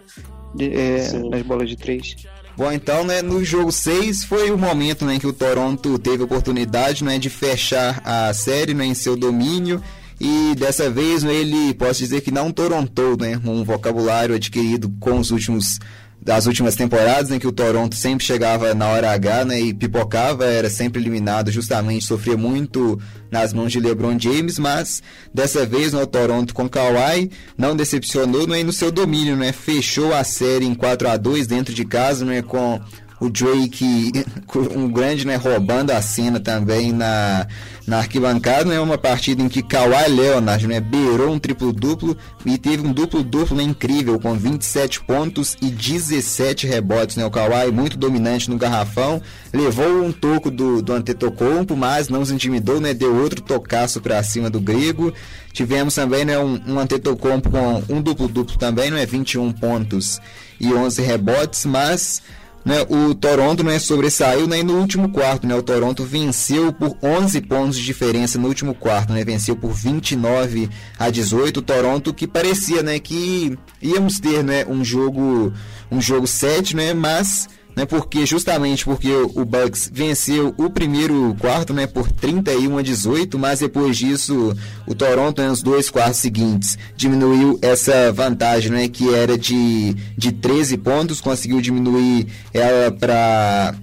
de, 0.54 0.74
é, 0.74 1.14
nas 1.30 1.42
bolas 1.42 1.70
de 1.70 1.76
3. 1.76 2.16
Bom, 2.58 2.72
então, 2.72 3.04
né, 3.04 3.22
no 3.22 3.44
jogo 3.44 3.72
6 3.72 4.24
foi 4.24 4.50
o 4.50 4.58
momento 4.58 5.06
né, 5.06 5.16
em 5.16 5.20
que 5.20 5.28
o 5.28 5.34
Toronto 5.34 6.00
teve 6.00 6.22
a 6.22 6.26
oportunidade 6.26 7.04
né, 7.04 7.20
de 7.20 7.30
fechar 7.30 8.02
a 8.06 8.34
série 8.34 8.74
né, 8.74 8.86
em 8.86 8.94
seu 8.94 9.18
domínio 9.18 9.82
e 10.20 10.56
dessa 10.56 10.90
vez 10.90 11.24
ele, 11.24 11.74
posso 11.74 12.00
dizer 12.00 12.22
que 12.22 12.32
não 12.32 12.52
torontou, 12.52 13.18
né? 13.18 13.40
Um 13.44 13.64
vocabulário 13.64 14.36
adquirido 14.36 14.90
com 15.00 15.20
os 15.20 15.30
últimos 15.32 15.80
das 16.26 16.48
últimas 16.48 16.76
temporadas 16.76 17.30
em 17.30 17.38
que 17.38 17.46
o 17.46 17.52
Toronto 17.52 17.96
sempre 17.96 18.26
chegava 18.26 18.74
na 18.74 18.88
hora 18.88 19.12
H, 19.12 19.46
né, 19.46 19.62
e 19.62 19.72
pipocava, 19.76 20.44
era 20.46 20.72
sempre 20.72 21.00
eliminado, 21.00 21.52
justamente 21.52 22.04
sofria 22.04 22.36
muito 22.36 23.00
nas 23.30 23.54
mãos 23.54 23.72
de 23.72 23.80
LeBron 23.80 24.18
James, 24.20 24.58
mas 24.58 25.04
dessa 25.32 25.68
vez 25.68 25.94
né, 25.94 26.02
o 26.02 26.08
Toronto 26.08 26.56
com 26.56 26.68
Kawhi 26.68 27.30
não 27.56 27.76
decepcionou 27.76 28.48
né, 28.48 28.64
no 28.64 28.74
seu 28.74 28.92
domínio, 28.92 29.36
né, 29.36 29.52
fechou 29.52 30.16
a 30.16 30.24
série 30.24 30.66
em 30.66 30.74
4 30.74 31.10
a 31.10 31.16
2 31.16 31.46
dentro 31.46 31.76
de 31.76 31.86
casa, 31.86 32.26
né, 32.26 32.42
com 32.42 32.82
o 33.26 33.30
Drake, 33.30 34.12
um 34.76 34.88
grande, 34.90 35.26
né, 35.26 35.36
roubando 35.36 35.92
a 35.92 36.02
cena 36.02 36.40
também 36.40 36.92
na, 36.92 37.48
na 37.88 37.98
arquibancada, 37.98 38.66
né, 38.66 38.80
uma 38.80 38.98
partida 38.98 39.42
em 39.42 39.50
que 39.50 39.62
Kawhi 39.62 40.10
Leonard, 40.10 40.68
né, 40.68 40.80
beirou 40.80 41.32
um 41.32 41.40
triplo-duplo 41.40 42.16
e 42.46 42.58
teve 42.58 42.86
um 42.86 42.94
duplo-duplo 42.94 43.58
né, 43.58 43.64
incrível, 43.64 44.20
com 44.20 44.36
27 44.36 45.02
pontos 45.04 45.58
e 45.62 45.70
17 45.70 46.68
rebotes, 46.68 47.16
né, 47.16 47.26
o 47.26 47.32
Kawhi 47.32 47.72
muito 47.72 47.98
dominante 47.98 48.50
no 48.50 48.58
garrafão, 48.58 49.22
levou 49.54 50.04
um 50.04 50.12
toco 50.12 50.52
do, 50.52 50.82
do 50.82 50.94
Antetokounmpo, 50.94 51.76
mas 51.76 52.10
não 52.10 52.24
se 52.24 52.34
intimidou, 52.34 52.80
né, 52.80 52.94
deu 52.94 53.16
outro 53.16 53.42
tocaço 53.42 54.02
para 54.02 54.22
cima 54.24 54.50
do 54.50 54.60
grego, 54.60 55.14
tivemos 55.52 55.96
também, 55.96 56.26
né, 56.26 56.38
um, 56.38 56.60
um 56.68 56.80
Antetokounmpo 56.80 57.50
com 57.50 57.84
um 57.90 58.02
duplo-duplo 58.02 58.58
também, 58.58 58.92
não 58.92 58.98
é 58.98 59.06
21 59.06 59.52
pontos 59.52 60.20
e 60.60 60.74
11 60.74 61.02
rebotes, 61.02 61.66
mas 61.66 62.22
né, 62.66 62.86
o 62.90 63.14
Toronto 63.14 63.64
né, 63.64 63.78
sobressaiu 63.78 64.48
né, 64.48 64.64
no 64.64 64.80
último 64.80 65.10
quarto. 65.10 65.46
Né, 65.46 65.56
o 65.56 65.62
Toronto 65.62 66.04
venceu 66.04 66.74
por 66.74 66.98
11 67.02 67.42
pontos 67.42 67.78
de 67.78 67.86
diferença 67.86 68.40
no 68.40 68.48
último 68.48 68.74
quarto. 68.74 69.14
Né, 69.14 69.24
venceu 69.24 69.56
por 69.56 69.72
29 69.72 70.70
a 70.98 71.12
18. 71.12 71.58
O 71.58 71.62
Toronto 71.62 72.14
que 72.14 72.26
parecia 72.26 72.82
né, 72.82 72.98
que 72.98 73.56
íamos 73.80 74.20
ter 74.20 74.44
né, 74.44 74.66
um 74.68 74.84
jogo 74.84 75.54
um 75.92 76.02
jogo 76.02 76.26
7, 76.26 76.76
né, 76.76 76.94
mas 76.96 77.48
né? 77.76 77.86
Porque 77.86 78.26
justamente 78.26 78.86
porque 78.86 79.12
o 79.12 79.46
Bucks 79.46 79.90
venceu 79.92 80.54
o 80.58 80.70
primeiro 80.70 81.36
quarto, 81.40 81.74
né, 81.74 81.86
por 81.86 82.12
31 82.12 82.78
a 82.78 82.82
18, 82.82 83.38
mas 83.38 83.60
depois 83.60 83.98
disso 83.98 84.56
o 84.88 84.96
Toronto 84.96 85.42
nos 85.42 85.62
dois 85.62 85.90
quartos 85.90 86.20
seguintes 86.20 86.78
diminuiu 86.96 87.60
essa 87.62 88.12
vantagem, 88.12 88.72
né, 88.72 88.88
que 88.88 89.14
era 89.14 89.38
de 89.38 89.96
de 90.18 90.32
13 90.32 90.78
pontos, 90.78 91.22
conseguiu 91.22 91.60
diminuir 91.62 92.28
ela 92.54 92.92
para 92.92 93.76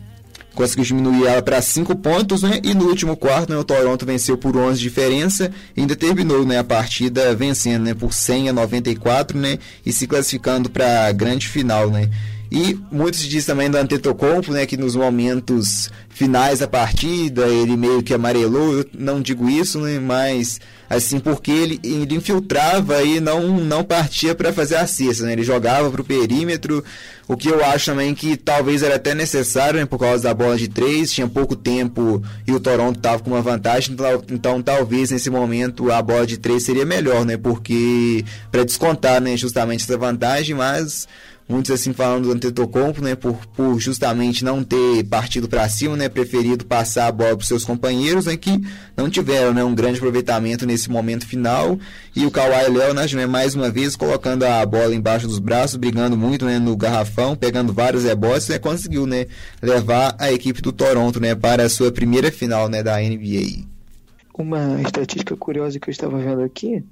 conseguiu 0.55 0.85
diminuir 0.85 1.27
ela 1.27 1.43
para 1.43 1.61
5 1.61 1.97
pontos, 1.97 2.43
né? 2.43 2.61
E 2.63 2.75
no 2.75 2.87
último 2.87 3.17
quarto, 3.17 3.51
né, 3.51 3.59
o 3.59 3.65
Toronto 3.65 4.05
venceu 4.05 4.37
por 4.37 4.57
11 4.57 4.79
de 4.79 4.83
diferença 4.83 5.51
e 5.77 5.81
ainda 5.81 5.97
terminou, 5.97 6.45
né, 6.45 6.59
a 6.59 6.65
partida 6.65 7.35
vencendo, 7.35 7.85
né, 7.85 7.95
por 7.95 8.13
100 8.13 8.51
a 8.51 8.53
94, 8.53 9.39
né, 9.39 9.59
e 9.85 9.93
se 9.93 10.07
classificando 10.07 10.69
para 10.71 11.07
a 11.07 11.13
grande 11.13 11.49
final, 11.49 11.91
né? 11.91 12.09
E 12.55 12.79
muitos 12.91 13.21
dizem 13.21 13.47
também 13.47 13.71
do 13.71 13.79
Antetokounmpo, 13.79 14.53
né, 14.53 14.67
que 14.67 14.77
nos 14.77 14.95
momentos 14.95 15.91
finais 16.11 16.59
da 16.59 16.69
partida 16.69 17.49
ele 17.49 17.79
meio 17.79 18.03
que 18.03 18.13
amarelou. 18.13 18.75
Eu 18.75 18.87
não 18.93 19.23
digo 19.23 19.49
isso, 19.49 19.81
né, 19.81 19.99
mas 19.99 20.61
assim 20.91 21.19
porque 21.19 21.51
ele, 21.51 21.81
ele 21.83 22.15
infiltrava 22.15 23.03
e 23.03 23.21
não 23.21 23.59
não 23.59 23.83
partia 23.83 24.35
para 24.35 24.53
fazer 24.53 24.77
a 24.77 24.87
cesta, 24.87 25.25
né? 25.25 25.33
Ele 25.33 25.43
jogava 25.43 25.91
para 25.91 26.03
o 26.03 26.05
perímetro. 26.05 26.85
O 27.27 27.39
que 27.39 27.49
eu 27.49 27.65
acho 27.65 27.87
também 27.87 28.15
que 28.15 28.37
talvez 28.37 28.83
era 28.83 28.97
até 28.97 29.15
necessário, 29.15 29.81
né, 29.81 29.87
por 29.87 29.99
causa 29.99 30.25
da 30.25 30.35
bola 30.35 30.59
de 30.59 30.69
três, 30.69 31.11
tinha 31.11 31.27
pouco 31.27 31.57
tempo 31.57 32.23
e 32.47 32.53
o 32.53 32.61
Toronto 32.61 32.99
estava 32.99 33.23
com 33.23 33.31
uma 33.31 33.41
vantagem, 33.41 33.95
então, 33.95 34.23
então, 34.31 34.63
talvez 34.63 35.11
nesse 35.11 35.31
momento 35.31 35.91
a 35.91 36.03
bola 36.03 36.27
de 36.27 36.37
três 36.37 36.65
seria 36.65 36.85
melhor, 36.85 37.25
né? 37.25 37.39
Porque 37.39 38.27
para 38.51 38.63
descontar, 38.63 39.23
né, 39.23 39.39
justamente 39.39 39.85
essa 39.85 39.97
vantagem, 39.97 40.55
mas 40.55 41.09
muitos 41.49 41.71
assim 41.71 41.93
falando 41.93 42.25
do 42.25 42.33
Antetokounmpo, 42.33 43.03
né, 43.03 43.15
por, 43.15 43.35
por 43.49 43.79
justamente 43.79 44.45
não 44.45 44.63
ter 44.63 45.05
partido 45.05 45.49
para 45.49 45.69
cima, 45.69 45.97
né, 45.97 46.09
preferido 46.09 46.65
passar 46.65 47.09
a 47.09 47.13
bola 47.13 47.37
para 47.37 47.47
seus 47.47 47.65
companheiros, 47.65 48.27
né, 48.27 48.37
que 48.37 48.61
não 48.97 49.11
tiveram, 49.11 49.53
né, 49.53 49.63
um 49.63 49.75
grande 49.75 49.99
aproveitamento 49.99 50.67
nesse 50.67 50.91
momento 50.91 51.27
final, 51.27 51.79
e 52.15 52.25
o 52.25 52.31
Kawhi 52.31 52.71
Leonard, 52.71 53.15
né, 53.17 53.27
mais 53.27 53.55
uma 53.55 53.71
vez 53.71 53.97
colocando 53.97 54.45
a 54.45 54.65
bola 54.65 54.95
embaixo 54.95 55.27
dos 55.27 55.39
braços, 55.39 55.77
brigando 55.77 56.17
muito, 56.17 56.45
né, 56.45 56.59
no 56.59 56.77
garrafão, 56.77 57.37
pegando 57.37 57.73
vários 57.73 58.05
rebotes, 58.05 58.49
né, 58.49 58.59
conseguiu, 58.59 59.07
né, 59.07 59.27
levar 59.61 60.15
a 60.19 60.33
equipe 60.33 60.63
do 60.63 60.73
Toronto, 60.73 61.21
né, 61.21 61.35
para 61.35 61.65
a 61.65 61.69
sua 61.69 61.93
primeira 61.93 62.31
final, 62.31 62.69
né, 62.69 62.83
da 62.83 62.97
NBA. 63.01 63.67
Uma 64.35 64.81
estatística 64.81 65.37
curiosa 65.37 65.79
que 65.79 65.91
eu 65.91 65.93
estava 65.93 66.19
vendo 66.19 66.41
aqui 66.41 66.83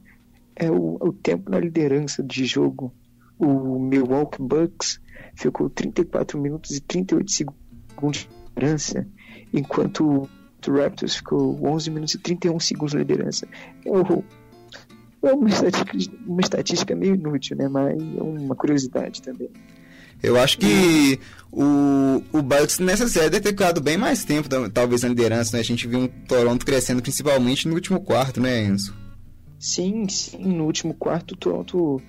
é 0.55 0.71
o, 0.71 0.99
o 1.01 1.13
tempo 1.13 1.51
na 1.51 1.59
liderança 1.59 2.23
de 2.23 2.45
jogo 2.45 2.93
o 3.41 3.79
Milwaukee 3.79 4.43
Bucks 4.43 5.01
ficou 5.35 5.71
34 5.71 6.39
minutos 6.39 6.77
e 6.77 6.81
38 6.81 7.31
segundos 7.31 8.21
de 8.21 8.29
liderança, 8.55 9.07
enquanto 9.53 10.29
o 10.69 10.73
Raptors 10.73 11.17
ficou 11.17 11.59
11 11.67 11.91
minutos 11.91 12.15
e 12.15 12.19
31 12.19 12.61
segundos 12.61 12.93
de 12.93 12.99
liderança. 12.99 13.49
É, 13.85 15.29
é 15.29 15.33
uma 15.33 15.49
estatística, 15.49 16.17
uma 16.27 16.41
estatística 16.41 16.95
meio 16.95 17.15
inútil, 17.15 17.57
né? 17.57 17.69
Mas 17.69 17.99
é 17.99 18.23
uma 18.23 18.55
curiosidade 18.55 19.23
também. 19.23 19.51
Eu 20.23 20.39
acho 20.39 20.59
que 20.59 21.19
o, 21.51 22.23
o 22.31 22.43
Bucks 22.43 22.79
nessa 22.79 23.09
série 23.09 23.31
deve 23.31 23.43
ter 23.43 23.49
ficado 23.51 23.81
bem 23.81 23.97
mais 23.97 24.23
tempo, 24.23 24.49
talvez, 24.71 25.03
na 25.03 25.09
liderança, 25.09 25.57
né? 25.57 25.61
A 25.61 25.65
gente 25.65 25.89
viu 25.89 26.01
um 26.01 26.09
Toronto 26.09 26.67
crescendo 26.67 27.01
principalmente 27.01 27.67
no 27.67 27.75
último 27.75 28.01
quarto, 28.01 28.39
né, 28.39 28.65
Enzo? 28.65 28.95
Sim, 29.59 30.07
sim. 30.09 30.39
No 30.39 30.65
último 30.65 30.93
quarto, 30.93 31.33
o 31.33 31.37
Toronto 31.37 32.03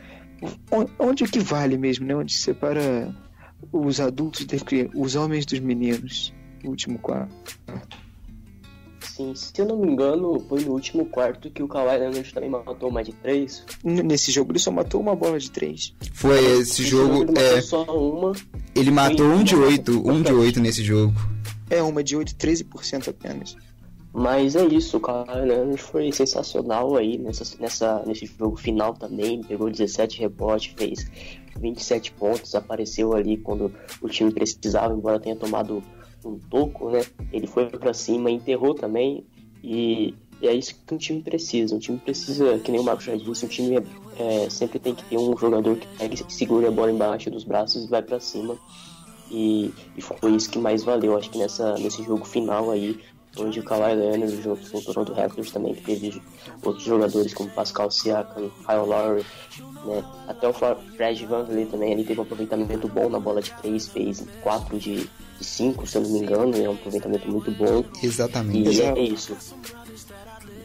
onde 1.00 1.24
que 1.26 1.40
vale 1.40 1.78
mesmo, 1.78 2.06
né? 2.06 2.16
Onde 2.16 2.34
separa 2.34 3.14
os 3.72 4.00
adultos 4.00 4.46
crianças, 4.64 4.92
os 4.96 5.16
homens 5.16 5.46
dos 5.46 5.60
meninos, 5.60 6.34
no 6.64 6.70
último 6.72 6.98
quarto. 7.00 7.60
Sim, 9.02 9.34
se 9.36 9.52
eu 9.60 9.66
não 9.66 9.78
me 9.78 9.92
engano, 9.92 10.40
foi 10.48 10.62
no 10.62 10.72
último 10.72 11.06
quarto 11.06 11.50
que 11.50 11.62
o 11.62 11.68
Kawhi 11.68 11.98
Leonard 11.98 12.34
também 12.34 12.50
matou 12.50 12.92
mais 12.92 13.08
de 13.08 13.14
três. 13.14 13.64
Nesse 13.84 14.32
jogo 14.32 14.52
ele 14.52 14.60
só 14.60 14.72
matou 14.72 15.02
uma 15.02 15.16
bola 15.16 15.40
de 15.40 15.52
três. 15.52 15.94
Foi 16.14 16.38
esse, 16.38 16.82
esse 16.82 16.84
jogo, 16.86 17.18
jogo 17.18 17.32
ele 17.32 17.40
é. 17.40 17.62
Só 17.62 17.84
uma. 17.84 18.32
Ele 18.76 18.92
matou 18.92 19.26
um 19.26 19.44
de 19.44 19.56
oito, 19.56 20.08
um 20.08 20.22
de 20.22 20.32
oito 20.32 20.60
nesse 20.60 20.84
jogo. 20.84 21.14
É, 21.70 21.82
uma 21.82 22.04
de 22.04 22.16
oito, 22.16 22.36
13% 22.36 23.10
apenas. 23.10 23.56
Mas 24.14 24.58
é 24.58 24.66
isso, 24.66 25.00
Kawhi 25.00 25.46
Leonard 25.46 25.78
foi 25.78 26.12
sensacional 26.12 26.98
aí 26.98 27.18
nessa, 27.18 27.46
nessa, 27.60 28.04
nesse 28.06 28.26
jogo 28.26 28.58
final 28.58 28.94
também. 28.94 29.42
Pegou 29.42 29.70
17 29.70 30.20
rebotes, 30.20 30.74
fez 30.78 31.10
27 31.58 32.12
pontos, 32.14 32.54
apareceu 32.54 33.14
ali 33.14 33.38
quando 33.38 33.74
o 34.02 34.10
time 34.10 34.32
precisava, 34.32 34.94
embora 34.94 35.20
tenha 35.20 35.36
tomado 35.36 35.82
um 36.26 36.38
toco, 36.38 36.90
né? 36.90 37.02
Ele 37.32 37.48
foi 37.48 37.70
para 37.70 37.94
cima, 37.94 38.30
enterrou 38.30 38.76
também. 38.76 39.26
E, 39.64 40.14
e, 40.42 40.48
é 40.48 40.54
isso 40.54 40.76
que 40.86 40.94
um 40.94 40.98
time 40.98 41.22
precisa. 41.22 41.74
Um 41.74 41.80
time 41.80 41.98
precisa, 41.98 42.60
que 42.60 42.70
nem 42.70 42.82
o 42.82 42.84
Marcos 42.84 43.06
já 43.06 43.16
disse, 43.16 43.46
um 43.46 43.50
time 43.50 43.78
é, 44.18 44.50
sempre 44.50 44.78
tem 44.78 44.94
que 44.94 45.06
ter 45.06 45.18
um 45.18 45.38
jogador 45.38 45.78
que 45.78 45.88
pega 45.98 46.14
e 46.14 46.34
segura 46.34 46.68
a 46.68 46.72
bola 46.72 46.92
embaixo 46.92 47.32
dos 47.32 47.46
braços 47.46 47.86
e 47.86 47.88
vai 47.88 48.02
para 48.02 48.20
cima. 48.20 48.58
E, 49.32 49.74
e, 49.96 50.02
foi 50.02 50.36
isso 50.36 50.50
que 50.50 50.60
mais 50.60 50.84
valeu, 50.84 51.18
acho 51.18 51.30
que 51.30 51.38
nessa, 51.38 51.76
nesse 51.76 52.04
jogo 52.04 52.26
final 52.26 52.70
aí 52.70 53.00
onde 53.38 53.60
o 53.60 53.64
Kawhi 53.64 53.96
Leonard 53.96 54.42
junto 54.42 54.70
com 54.70 54.78
o 54.78 54.82
Toronto 54.82 55.14
Raptors 55.14 55.52
também 55.52 55.74
teve 55.74 56.22
outros 56.64 56.84
jogadores 56.84 57.34
como 57.34 57.50
Pascal 57.50 57.90
Siakam, 57.90 58.50
Kyle 58.66 58.86
Lowry, 58.86 59.26
né? 59.86 60.04
Até 60.28 60.48
o 60.48 60.54
Fred 60.54 61.26
VanVleet 61.26 61.70
também 61.70 61.94
ele 61.94 62.04
teve 62.04 62.20
um 62.20 62.24
aproveitamento 62.24 62.88
bom 62.88 63.10
na 63.10 63.20
bola 63.20 63.42
de 63.42 63.52
3, 63.62 63.88
fez 63.88 64.26
4 64.42 64.78
de, 64.80 65.10
5, 65.44 65.88
se 65.88 65.98
eu 65.98 66.02
não 66.02 66.10
me 66.12 66.20
engano, 66.20 66.56
é 66.56 66.70
um 66.70 66.74
aproveitamento 66.74 67.30
muito 67.30 67.52
bom. 67.52 67.84
Exatamente. 68.02 68.70
E 68.70 68.82
é 68.82 69.00
isso. 69.00 69.36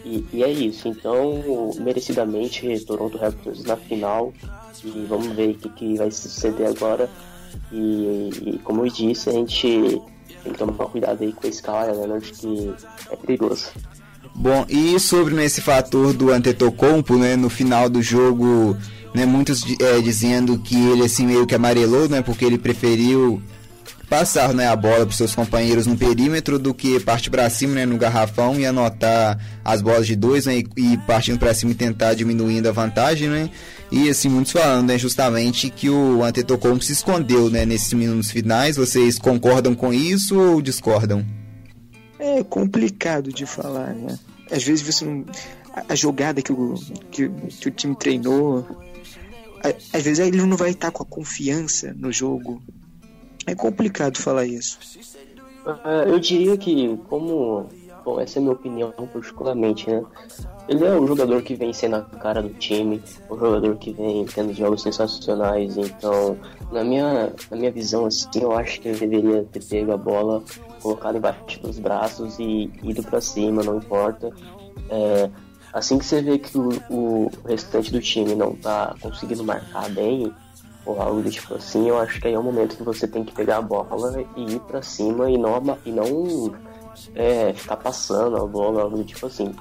E, 0.04 0.24
e, 0.32 0.44
é 0.44 0.50
isso, 0.50 0.86
então 0.86 1.72
merecidamente 1.80 2.78
Toronto 2.84 3.18
Raptors 3.18 3.64
na 3.64 3.76
final 3.76 4.32
e 4.84 5.04
vamos 5.08 5.28
ver 5.28 5.50
o 5.50 5.54
que, 5.54 5.68
que 5.70 5.96
vai 5.96 6.10
suceder 6.12 6.68
agora. 6.68 7.10
E, 7.72 8.30
e 8.44 8.60
como 8.62 8.86
eu 8.86 8.92
disse, 8.92 9.30
a 9.30 9.32
gente 9.32 10.00
tem 10.46 10.52
que 10.52 10.58
tomar 10.58 10.86
cuidado 10.86 11.22
aí 11.22 11.32
com 11.32 11.46
esse 11.46 11.60
cara, 11.62 11.92
Leonard, 11.92 12.32
que 12.32 12.72
é 13.10 13.16
perigoso. 13.16 13.70
Bom, 14.34 14.64
e 14.68 14.98
sobre 15.00 15.34
né, 15.34 15.44
esse 15.44 15.60
fator 15.60 16.12
do 16.12 16.30
Antetokounmpo, 16.30 17.16
né, 17.16 17.36
no 17.36 17.50
final 17.50 17.88
do 17.88 18.02
jogo, 18.02 18.76
né, 19.14 19.24
muitos 19.24 19.64
é, 19.80 20.00
dizendo 20.00 20.58
que 20.58 20.76
ele 20.90 21.04
assim 21.04 21.26
meio 21.26 21.46
que 21.46 21.54
amarelou, 21.54 22.08
né, 22.08 22.22
porque 22.22 22.44
ele 22.44 22.58
preferiu 22.58 23.42
passar 24.08 24.54
né, 24.54 24.68
a 24.68 24.76
bola 24.76 25.04
para 25.04 25.14
seus 25.14 25.34
companheiros 25.34 25.86
no 25.86 25.96
perímetro 25.96 26.58
do 26.58 26.72
que 26.72 26.98
partir 27.00 27.30
para 27.30 27.48
cima 27.50 27.74
né, 27.74 27.86
no 27.86 27.98
garrafão 27.98 28.58
e 28.58 28.64
anotar 28.64 29.38
as 29.64 29.82
bolas 29.82 30.06
de 30.06 30.14
dois 30.14 30.46
né, 30.46 30.58
e, 30.58 30.66
e 30.76 30.98
partindo 30.98 31.38
para 31.38 31.52
cima 31.52 31.72
e 31.72 31.74
tentar 31.74 32.14
diminuindo 32.14 32.68
a 32.68 32.72
vantagem, 32.72 33.28
né? 33.28 33.50
E 33.90 34.08
assim, 34.08 34.28
muitos 34.28 34.52
falando 34.52 34.88
né, 34.88 34.98
justamente 34.98 35.70
que 35.70 35.88
o 35.90 36.22
Antetokounmpo 36.22 36.84
se 36.84 36.92
escondeu 36.92 37.50
né, 37.50 37.64
nesses 37.64 37.92
minutos 37.92 38.30
finais. 38.30 38.76
Vocês 38.76 39.18
concordam 39.18 39.74
com 39.74 39.92
isso 39.92 40.38
ou 40.38 40.62
discordam? 40.62 41.24
É 42.18 42.42
complicado 42.44 43.32
de 43.32 43.46
falar, 43.46 43.94
né? 43.94 44.18
Às 44.50 44.64
vezes 44.64 44.82
você 44.82 45.04
não... 45.04 45.24
A 45.88 45.94
jogada 45.94 46.40
que 46.40 46.52
o, 46.52 46.74
que, 47.10 47.28
que 47.28 47.68
o 47.68 47.70
time 47.70 47.94
treinou... 47.96 48.66
Às 49.92 50.02
vezes 50.02 50.20
ele 50.20 50.42
não 50.42 50.56
vai 50.56 50.70
estar 50.70 50.90
com 50.90 51.02
a 51.02 51.06
confiança 51.06 51.92
no 51.98 52.12
jogo 52.12 52.62
é 53.46 53.54
complicado 53.54 54.18
falar 54.18 54.44
isso. 54.44 54.78
Uh, 55.64 56.08
eu 56.08 56.18
diria 56.18 56.56
que, 56.56 56.96
como. 57.08 57.68
Bom, 58.04 58.20
essa 58.20 58.38
é 58.38 58.40
a 58.40 58.42
minha 58.42 58.52
opinião 58.52 58.92
particularmente, 59.12 59.90
né? 59.90 60.04
Ele 60.68 60.84
é 60.84 60.90
um 60.92 61.06
jogador 61.06 61.42
que 61.42 61.54
vem 61.54 61.72
sendo 61.72 61.96
a 61.96 62.02
cara 62.02 62.42
do 62.42 62.50
time, 62.50 63.02
um 63.30 63.38
jogador 63.38 63.76
que 63.76 63.92
vem 63.92 64.24
tendo 64.26 64.52
jogos 64.52 64.82
sensacionais, 64.82 65.76
então, 65.76 66.36
na 66.72 66.84
minha, 66.84 67.32
na 67.50 67.56
minha 67.56 67.70
visão, 67.70 68.06
assim, 68.06 68.28
eu 68.40 68.52
acho 68.52 68.80
que 68.80 68.88
ele 68.88 68.98
deveria 68.98 69.44
ter 69.44 69.64
pego 69.64 69.92
a 69.92 69.96
bola, 69.96 70.42
colocado 70.82 71.18
embaixo 71.18 71.60
dos 71.60 71.78
braços 71.78 72.38
e 72.38 72.70
ido 72.82 73.02
para 73.02 73.20
cima, 73.20 73.62
não 73.62 73.78
importa. 73.78 74.32
É, 74.88 75.30
assim 75.72 75.98
que 75.98 76.04
você 76.04 76.22
vê 76.22 76.38
que 76.38 76.56
o, 76.56 76.70
o 76.90 77.30
restante 77.44 77.92
do 77.92 78.00
time 78.00 78.34
não 78.34 78.54
tá 78.54 78.94
conseguindo 79.00 79.44
marcar 79.44 79.88
bem, 79.90 80.32
ou 80.86 81.02
algo 81.02 81.20
do 81.20 81.30
tipo 81.30 81.54
assim, 81.54 81.88
eu 81.88 81.98
acho 81.98 82.20
que 82.20 82.28
aí 82.28 82.34
é 82.34 82.38
o 82.38 82.42
momento 82.42 82.76
que 82.76 82.82
você 82.84 83.08
tem 83.08 83.24
que 83.24 83.34
pegar 83.34 83.58
a 83.58 83.62
bola 83.62 84.24
e 84.36 84.54
ir 84.54 84.60
para 84.60 84.80
cima 84.82 85.28
e 85.28 85.36
não, 85.36 85.78
e 85.84 85.90
não 85.90 86.54
é, 87.14 87.52
ficar 87.52 87.76
passando 87.76 88.36
a 88.36 88.46
bola, 88.46 88.82
algo 88.82 88.96
do 88.96 89.04
tipo 89.04 89.26
assim. 89.26 89.52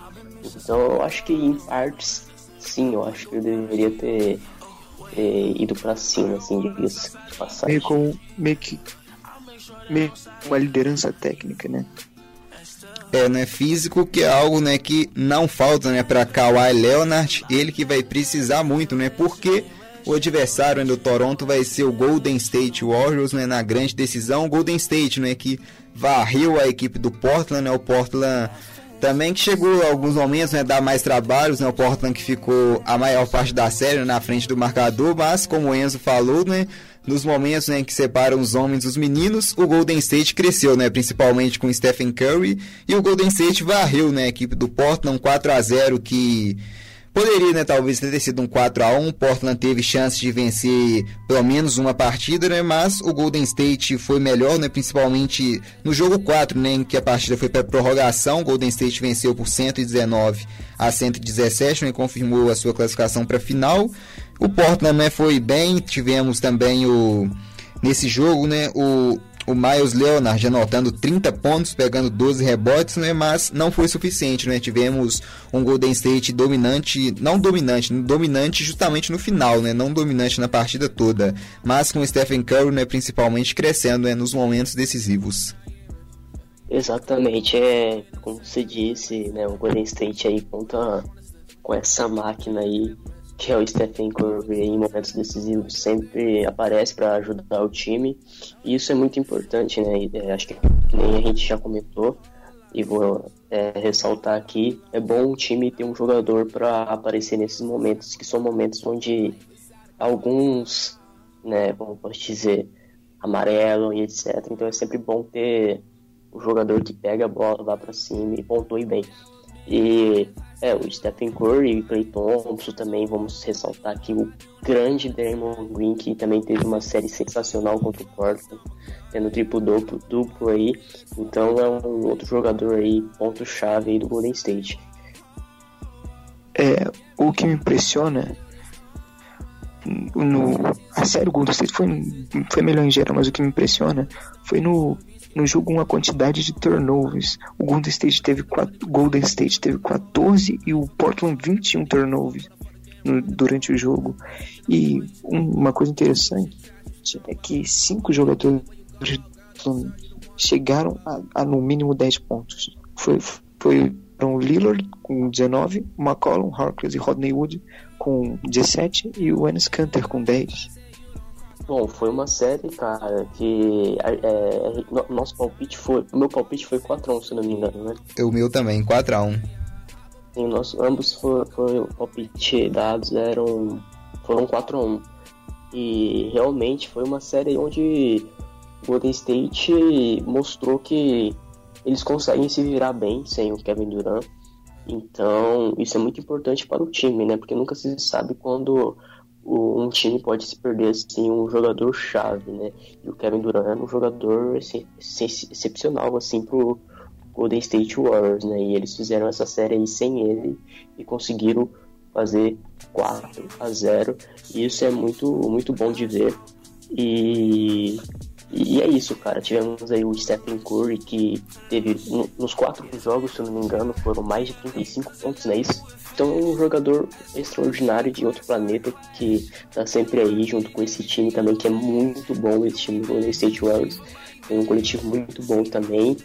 Então 0.44 0.80
eu 0.80 1.02
acho 1.02 1.24
que 1.24 1.34
em 1.34 1.56
partes, 1.56 2.28
sim, 2.60 2.94
eu 2.94 3.04
acho 3.04 3.28
que 3.28 3.36
eu 3.36 3.42
deveria 3.42 3.90
ter, 3.90 4.40
ter 5.16 5.62
ido 5.62 5.74
para 5.74 5.96
cima, 5.96 6.38
assim, 6.38 6.62
de 6.62 7.36
passar. 7.36 7.66
Meio 7.66 7.82
com 7.82 8.14
meio 8.38 8.56
que 8.56 8.80
meio 9.90 10.12
uma 10.46 10.58
liderança 10.60 11.12
técnica, 11.12 11.68
né? 11.68 11.86
É, 13.12 13.30
né, 13.30 13.46
físico 13.46 14.06
que 14.06 14.24
é 14.24 14.30
algo, 14.30 14.60
né, 14.60 14.78
que 14.78 15.10
não 15.16 15.48
falta, 15.48 15.90
né, 15.90 16.04
para 16.04 16.26
Kawhi 16.26 16.74
Leonard, 16.74 17.46
ele 17.50 17.72
que 17.72 17.86
vai 17.86 18.04
precisar 18.04 18.62
muito, 18.64 18.94
né? 18.96 19.10
Porque 19.10 19.64
o 20.06 20.14
adversário 20.14 20.86
do 20.86 20.98
Toronto 20.98 21.46
vai 21.46 21.64
ser 21.64 21.84
o 21.84 21.92
Golden 21.92 22.36
State 22.36 22.86
Warriors, 22.86 23.34
né, 23.34 23.46
na 23.46 23.62
grande 23.62 23.96
decisão. 23.96 24.46
O 24.46 24.50
Golden 24.50 24.76
State, 24.76 25.20
né, 25.20 25.34
que 25.34 25.60
varreu 25.96 26.60
a 26.60 26.68
equipe 26.68 27.00
do 27.00 27.10
Portland, 27.10 27.64
né, 27.64 27.72
o 27.72 27.80
Portland 27.80 28.50
também 29.02 29.34
que 29.34 29.40
chegou 29.40 29.82
a 29.84 29.88
alguns 29.88 30.16
momentos, 30.16 30.54
né, 30.54 30.64
dar 30.64 30.82
mais 30.82 31.02
trabalhos, 31.02 31.60
né, 31.60 31.68
o 31.68 31.74
Portland 31.74 32.14
que 32.14 32.24
ficou 32.24 32.82
a 32.86 32.98
maior 32.98 33.28
parte 33.28 33.54
da 33.54 33.70
série 33.70 34.00
né, 34.00 34.06
na 34.06 34.22
frente 34.22 34.48
do 34.48 34.56
marcador, 34.56 35.16
mas 35.16 35.46
como 35.46 35.70
o 35.70 35.76
Enzo 35.76 36.00
falou, 36.00 36.46
né, 36.46 36.68
nos 37.06 37.26
momentos 37.26 37.68
né, 37.68 37.84
que 37.84 37.94
separam 37.94 38.40
os 38.40 38.56
homens 38.56 38.84
dos 38.84 38.98
meninos, 38.98 39.54
o 39.58 39.68
Golden 39.68 39.98
State 39.98 40.34
cresceu, 40.36 40.78
né, 40.78 40.90
principalmente 40.90 41.58
com 41.58 41.72
Stephen 41.72 42.12
Curry, 42.12 42.60
e 42.88 42.96
o 42.96 43.02
Golden 43.02 43.28
State 43.28 43.64
varreu 43.64 44.12
né, 44.12 44.26
a 44.26 44.28
equipe 44.28 44.56
do 44.56 44.68
Portland 44.68 45.20
4 45.20 45.52
a 45.52 45.62
0 45.62 46.00
que 46.00 46.58
Poderia, 47.16 47.54
né, 47.54 47.64
talvez 47.64 47.98
ter 47.98 48.20
sido 48.20 48.42
um 48.42 48.46
4 48.46 48.84
a 48.84 48.90
1 48.90 49.14
Portland 49.14 49.58
teve 49.58 49.82
chance 49.82 50.20
de 50.20 50.34
vencer 50.34 51.06
pelo 51.26 51.42
menos 51.46 51.78
uma 51.78 51.94
partida, 51.94 52.50
né? 52.50 52.62
Mas 52.62 53.00
o 53.00 53.14
Golden 53.14 53.42
State 53.44 53.98
foi 53.98 54.20
melhor, 54.20 54.60
né? 54.60 54.68
Principalmente 54.68 55.62
no 55.82 55.94
jogo 55.94 56.20
4, 56.20 56.60
né? 56.60 56.74
Em 56.74 56.84
que 56.84 56.98
a 56.98 57.02
partida 57.02 57.38
foi 57.38 57.48
para 57.48 57.64
prorrogação. 57.64 58.44
Golden 58.44 58.68
State 58.68 59.00
venceu 59.00 59.34
por 59.34 59.48
119 59.48 60.46
a 60.78 60.92
117, 60.92 61.86
né? 61.86 61.94
Confirmou 61.94 62.52
a 62.52 62.56
sua 62.56 62.74
classificação 62.74 63.26
para 63.26 63.38
a 63.38 63.40
final. 63.40 63.90
O 64.38 64.50
Portland, 64.50 64.98
né, 64.98 65.10
foi 65.10 65.40
bem. 65.40 65.78
Tivemos 65.78 66.42
também 66.42 66.86
o 66.86 67.30
nesse 67.82 68.10
jogo, 68.10 68.46
né? 68.46 68.70
O, 68.76 69.18
o 69.46 69.54
Miles 69.54 69.94
Leonard 69.94 70.46
anotando 70.48 70.92
30 70.92 71.32
pontos, 71.34 71.74
pegando 71.74 72.10
12 72.10 72.44
rebotes, 72.44 72.98
né? 72.98 73.14
Mas 73.14 73.52
não 73.52 73.72
foi 73.72 73.88
suficiente, 73.88 74.50
né? 74.50 74.60
Tivemos 74.60 75.22
um 75.54 75.64
Golden 75.64 75.92
State 75.92 76.32
dominante, 76.32 77.14
não 77.20 77.40
dominante, 77.40 77.94
dominante 77.94 78.64
justamente 78.64 79.12
no 79.12 79.20
final, 79.20 79.62
né? 79.62 79.74
Não 79.74 79.94
dominante 79.94 80.40
na 80.40 80.48
partida 80.48 80.90
toda, 80.90 81.36
mas 81.64 81.92
com 81.92 82.06
Stephen 82.06 82.42
Curry, 82.42 82.72
né? 82.72 82.86
Principalmente 82.86 83.54
crescendo 83.54 84.08
né? 84.08 84.16
nos 84.16 84.34
momentos 84.34 84.74
decisivos. 84.76 85.56
Exatamente, 86.70 87.56
é 87.58 88.04
como 88.22 88.44
você 88.44 88.64
disse, 88.64 89.30
né? 89.30 89.48
O 89.48 89.58
Golden 89.58 89.84
State 89.84 90.28
aí 90.28 90.42
conta 90.42 91.04
com 91.62 91.74
essa 91.74 92.08
máquina 92.08 92.62
aí 92.62 92.96
que 93.38 93.52
é 93.52 93.58
o 93.58 93.68
Stephen 93.68 94.10
Curry 94.10 94.62
em 94.62 94.78
momentos 94.78 95.12
decisivos 95.12 95.82
sempre 95.82 96.46
aparece 96.46 96.96
para 96.96 97.16
ajudar 97.16 97.64
o 97.64 97.70
time 97.70 98.18
e 98.64 98.76
isso 98.76 98.92
é 98.92 98.96
muito 98.96 99.20
importante, 99.20 99.82
né? 99.82 100.10
É, 100.14 100.32
acho 100.32 100.48
que, 100.48 100.56
nem 100.94 101.18
a 101.18 101.22
gente 101.22 101.46
já 101.46 101.58
comentou 101.58 102.18
e 102.74 102.84
vou 102.84 103.32
é, 103.50 103.72
ressaltar 103.80 104.38
aqui, 104.38 104.82
é 104.92 105.00
bom 105.00 105.32
o 105.32 105.36
time 105.36 105.72
ter 105.72 105.84
um 105.84 105.96
jogador 105.96 106.46
para 106.46 106.84
aparecer 106.84 107.38
nesses 107.38 107.62
momentos 107.62 108.16
que 108.16 108.26
são 108.26 108.40
momentos 108.40 108.86
onde 108.86 109.34
alguns, 109.98 111.00
né, 111.44 111.74
como 111.74 111.96
posso 111.96 112.20
dizer, 112.20 112.70
amarelam 113.20 113.94
e 113.94 114.02
etc. 114.02 114.46
Então 114.52 114.68
é 114.68 114.72
sempre 114.72 114.98
bom 114.98 115.24
ter 115.24 115.82
o 116.32 116.40
jogador 116.40 116.84
que 116.84 116.94
pega 116.94 117.26
a 117.26 117.30
bola, 117.30 117.64
vá 117.64 117.78
para 117.78 117.94
cima 117.94 118.36
e 118.36 118.44
pontue 118.44 118.86
bem. 118.86 119.04
E 119.68 120.30
é, 120.62 120.74
o 120.76 120.90
Stephen 120.92 121.32
Curry 121.32 121.80
e 121.80 121.84
Clay 121.84 122.06
Thompson 122.06 122.72
também, 122.72 123.06
vamos 123.06 123.44
ressaltar 123.44 123.94
aqui 123.96 124.14
o 124.14 124.32
grande 124.64 125.10
Draymond 125.10 125.74
Green, 125.74 125.96
que 125.96 126.16
também 126.16 126.42
teve 126.42 126.66
uma 126.66 126.82
série 126.82 127.10
sensacional 127.10 127.80
contra 127.80 128.04
o 128.04 128.06
Portland, 128.08 128.62
tendo 129.12 129.30
triplo 129.30 129.60
duplo, 129.60 130.00
duplo 130.10 130.50
aí. 130.50 130.74
Então 131.18 131.56
é 131.60 131.70
um 131.70 132.08
outro 132.08 132.26
jogador 132.26 132.76
aí, 132.76 133.02
ponto-chave 133.18 133.92
aí 133.92 134.00
do 134.00 134.08
Golden 134.08 134.32
State. 134.32 134.80
É, 136.58 136.90
o 137.18 137.34
que 137.34 137.46
me 137.46 137.54
impressiona 137.54 138.36
no 140.16 140.56
a 140.96 141.06
série 141.06 141.30
Golden 141.30 141.52
State 141.52 141.74
foi, 141.74 141.88
foi 142.52 142.64
melhor 142.64 142.86
em 142.86 142.92
geral, 142.92 143.16
mas 143.16 143.28
o 143.28 143.32
que 143.32 143.42
me 143.42 143.50
impressiona 143.50 144.08
foi 144.46 144.62
no 144.62 144.98
no 145.36 145.46
jogo 145.46 145.74
uma 145.74 145.86
quantidade 145.86 146.44
de 146.44 146.54
turnovers. 146.54 147.38
O 147.60 147.66
Golden 147.66 147.90
State 147.90 148.22
teve, 148.22 148.44
Golden 148.88 149.22
State 149.22 149.60
teve 149.60 149.78
14 149.80 150.60
e 150.66 150.74
o 150.74 150.88
Portland 150.88 151.38
21 151.44 151.86
turnovers 151.86 152.50
no, 153.04 153.22
durante 153.22 153.74
o 153.74 153.78
jogo. 153.78 154.16
E 154.70 155.02
um, 155.24 155.52
uma 155.52 155.74
coisa 155.74 155.92
interessante 155.92 156.58
é 157.28 157.36
que 157.36 157.66
cinco 157.66 158.14
jogadores 158.14 158.62
chegaram 160.38 160.98
a, 161.06 161.22
a 161.36 161.46
no 161.46 161.62
mínimo 161.62 161.94
10 161.94 162.20
pontos. 162.20 162.76
Foi, 162.96 163.20
foi 163.60 163.96
o 164.22 164.40
Lillard 164.40 164.90
com 165.04 165.30
19, 165.30 165.86
McCollum, 166.00 166.52
Harkless 166.54 166.96
e 166.96 167.00
Rodney 167.00 167.34
Wood 167.34 167.62
com 168.00 168.38
17 168.44 169.12
e 169.18 169.34
o 169.34 169.48
Enes 169.48 169.68
Kanter 169.68 170.08
com 170.08 170.24
10. 170.24 170.85
Bom, 171.68 171.88
foi 171.88 172.10
uma 172.10 172.28
série, 172.28 172.70
cara, 172.70 173.26
que 173.34 173.98
é, 174.04 174.14
é 174.14 175.14
nosso 175.14 175.36
palpite 175.36 175.78
foi. 175.78 176.06
Meu 176.14 176.30
palpite 176.30 176.66
foi 176.66 176.80
4x1, 176.80 177.24
se 177.24 177.34
não 177.34 177.44
me 177.44 177.54
engano, 177.54 177.84
né? 177.86 177.96
O 178.20 178.32
meu 178.32 178.52
também, 178.52 178.86
4x1. 178.86 179.42
Sim, 180.34 180.48
nosso, 180.48 180.84
ambos 180.84 181.14
foi 181.14 181.80
o 181.80 181.88
palpite 181.98 182.70
dados 182.70 183.12
eram. 183.14 183.82
foram 184.24 184.46
4x1. 184.46 185.02
E 185.74 186.30
realmente 186.34 186.88
foi 186.88 187.04
uma 187.04 187.20
série 187.20 187.58
onde 187.58 188.24
o 188.84 188.88
Golden 188.88 189.12
State 189.12 190.22
mostrou 190.26 190.78
que 190.78 191.36
eles 191.84 192.04
conseguem 192.04 192.48
se 192.48 192.62
virar 192.62 192.94
bem 192.94 193.26
sem 193.26 193.52
o 193.52 193.58
Kevin 193.58 193.90
Durant. 193.90 194.26
Então, 194.88 195.74
isso 195.80 195.98
é 195.98 196.00
muito 196.00 196.20
importante 196.20 196.68
para 196.68 196.84
o 196.84 196.92
time, 196.92 197.26
né? 197.26 197.38
Porque 197.38 197.56
nunca 197.56 197.74
se 197.74 197.98
sabe 197.98 198.36
quando 198.36 198.96
um 199.46 199.90
time 199.90 200.20
pode 200.20 200.46
se 200.46 200.56
perder 200.56 200.90
assim 200.90 201.30
um 201.30 201.48
jogador 201.48 201.94
chave, 201.94 202.52
né? 202.52 202.72
E 203.04 203.10
o 203.10 203.14
Kevin 203.14 203.42
Durant 203.42 203.68
é 203.68 203.82
um 203.82 203.88
jogador 203.88 204.58
assim, 204.58 204.86
excepcional 205.00 206.18
assim 206.18 206.42
pro 206.42 206.80
Golden 207.34 207.60
State 207.60 207.96
Warriors, 207.96 208.44
né? 208.44 208.60
E 208.60 208.76
eles 208.76 208.96
fizeram 208.96 209.28
essa 209.28 209.46
série 209.46 209.76
aí 209.76 209.86
sem 209.86 210.28
ele 210.28 210.58
e 210.98 211.04
conseguiram 211.04 211.70
fazer 212.12 212.58
4 212.92 213.46
a 213.60 213.70
0. 213.70 214.18
E 214.54 214.66
isso 214.66 214.84
é 214.84 214.90
muito 214.90 215.32
muito 215.50 215.72
bom 215.74 215.92
de 215.92 216.08
ver. 216.08 216.36
E 216.90 218.00
e 218.52 218.82
é 218.82 218.88
isso, 218.88 219.16
cara. 219.16 219.42
Tivemos 219.42 219.92
aí 219.92 220.06
o 220.06 220.14
Stephen 220.14 220.58
Curry 220.60 220.98
que 220.98 221.44
teve 221.70 221.98
nos 222.40 222.54
quatro 222.54 222.88
jogos, 223.00 223.34
se 223.34 223.40
eu 223.40 223.46
não 223.46 223.54
me 223.54 223.66
engano, 223.66 223.94
foram 224.02 224.24
mais 224.24 224.48
de 224.48 224.54
35 224.54 225.14
pontos, 225.18 225.46
não 225.46 225.54
é 225.54 225.58
isso? 225.58 225.84
Então 226.16 226.32
é 226.32 226.44
um 226.44 226.58
jogador 226.58 227.10
extraordinário 227.36 228.10
de 228.10 228.26
outro 228.26 228.44
planeta 228.46 228.92
que 229.16 229.50
tá 229.74 229.86
sempre 229.86 230.22
aí 230.22 230.44
junto 230.44 230.72
com 230.72 230.82
esse 230.82 231.04
time 231.04 231.30
também, 231.30 231.58
que 231.58 231.68
é 231.68 231.70
muito 231.70 232.34
bom, 232.34 232.66
esse 232.66 232.78
time 232.78 233.02
do 233.02 233.08
Golden 233.10 233.30
State 233.30 233.60
Warriors. 233.60 234.02
Tem 234.48 234.58
um 234.58 234.66
coletivo 234.66 235.06
muito 235.08 235.44
bom 235.44 235.62
também 235.64 236.16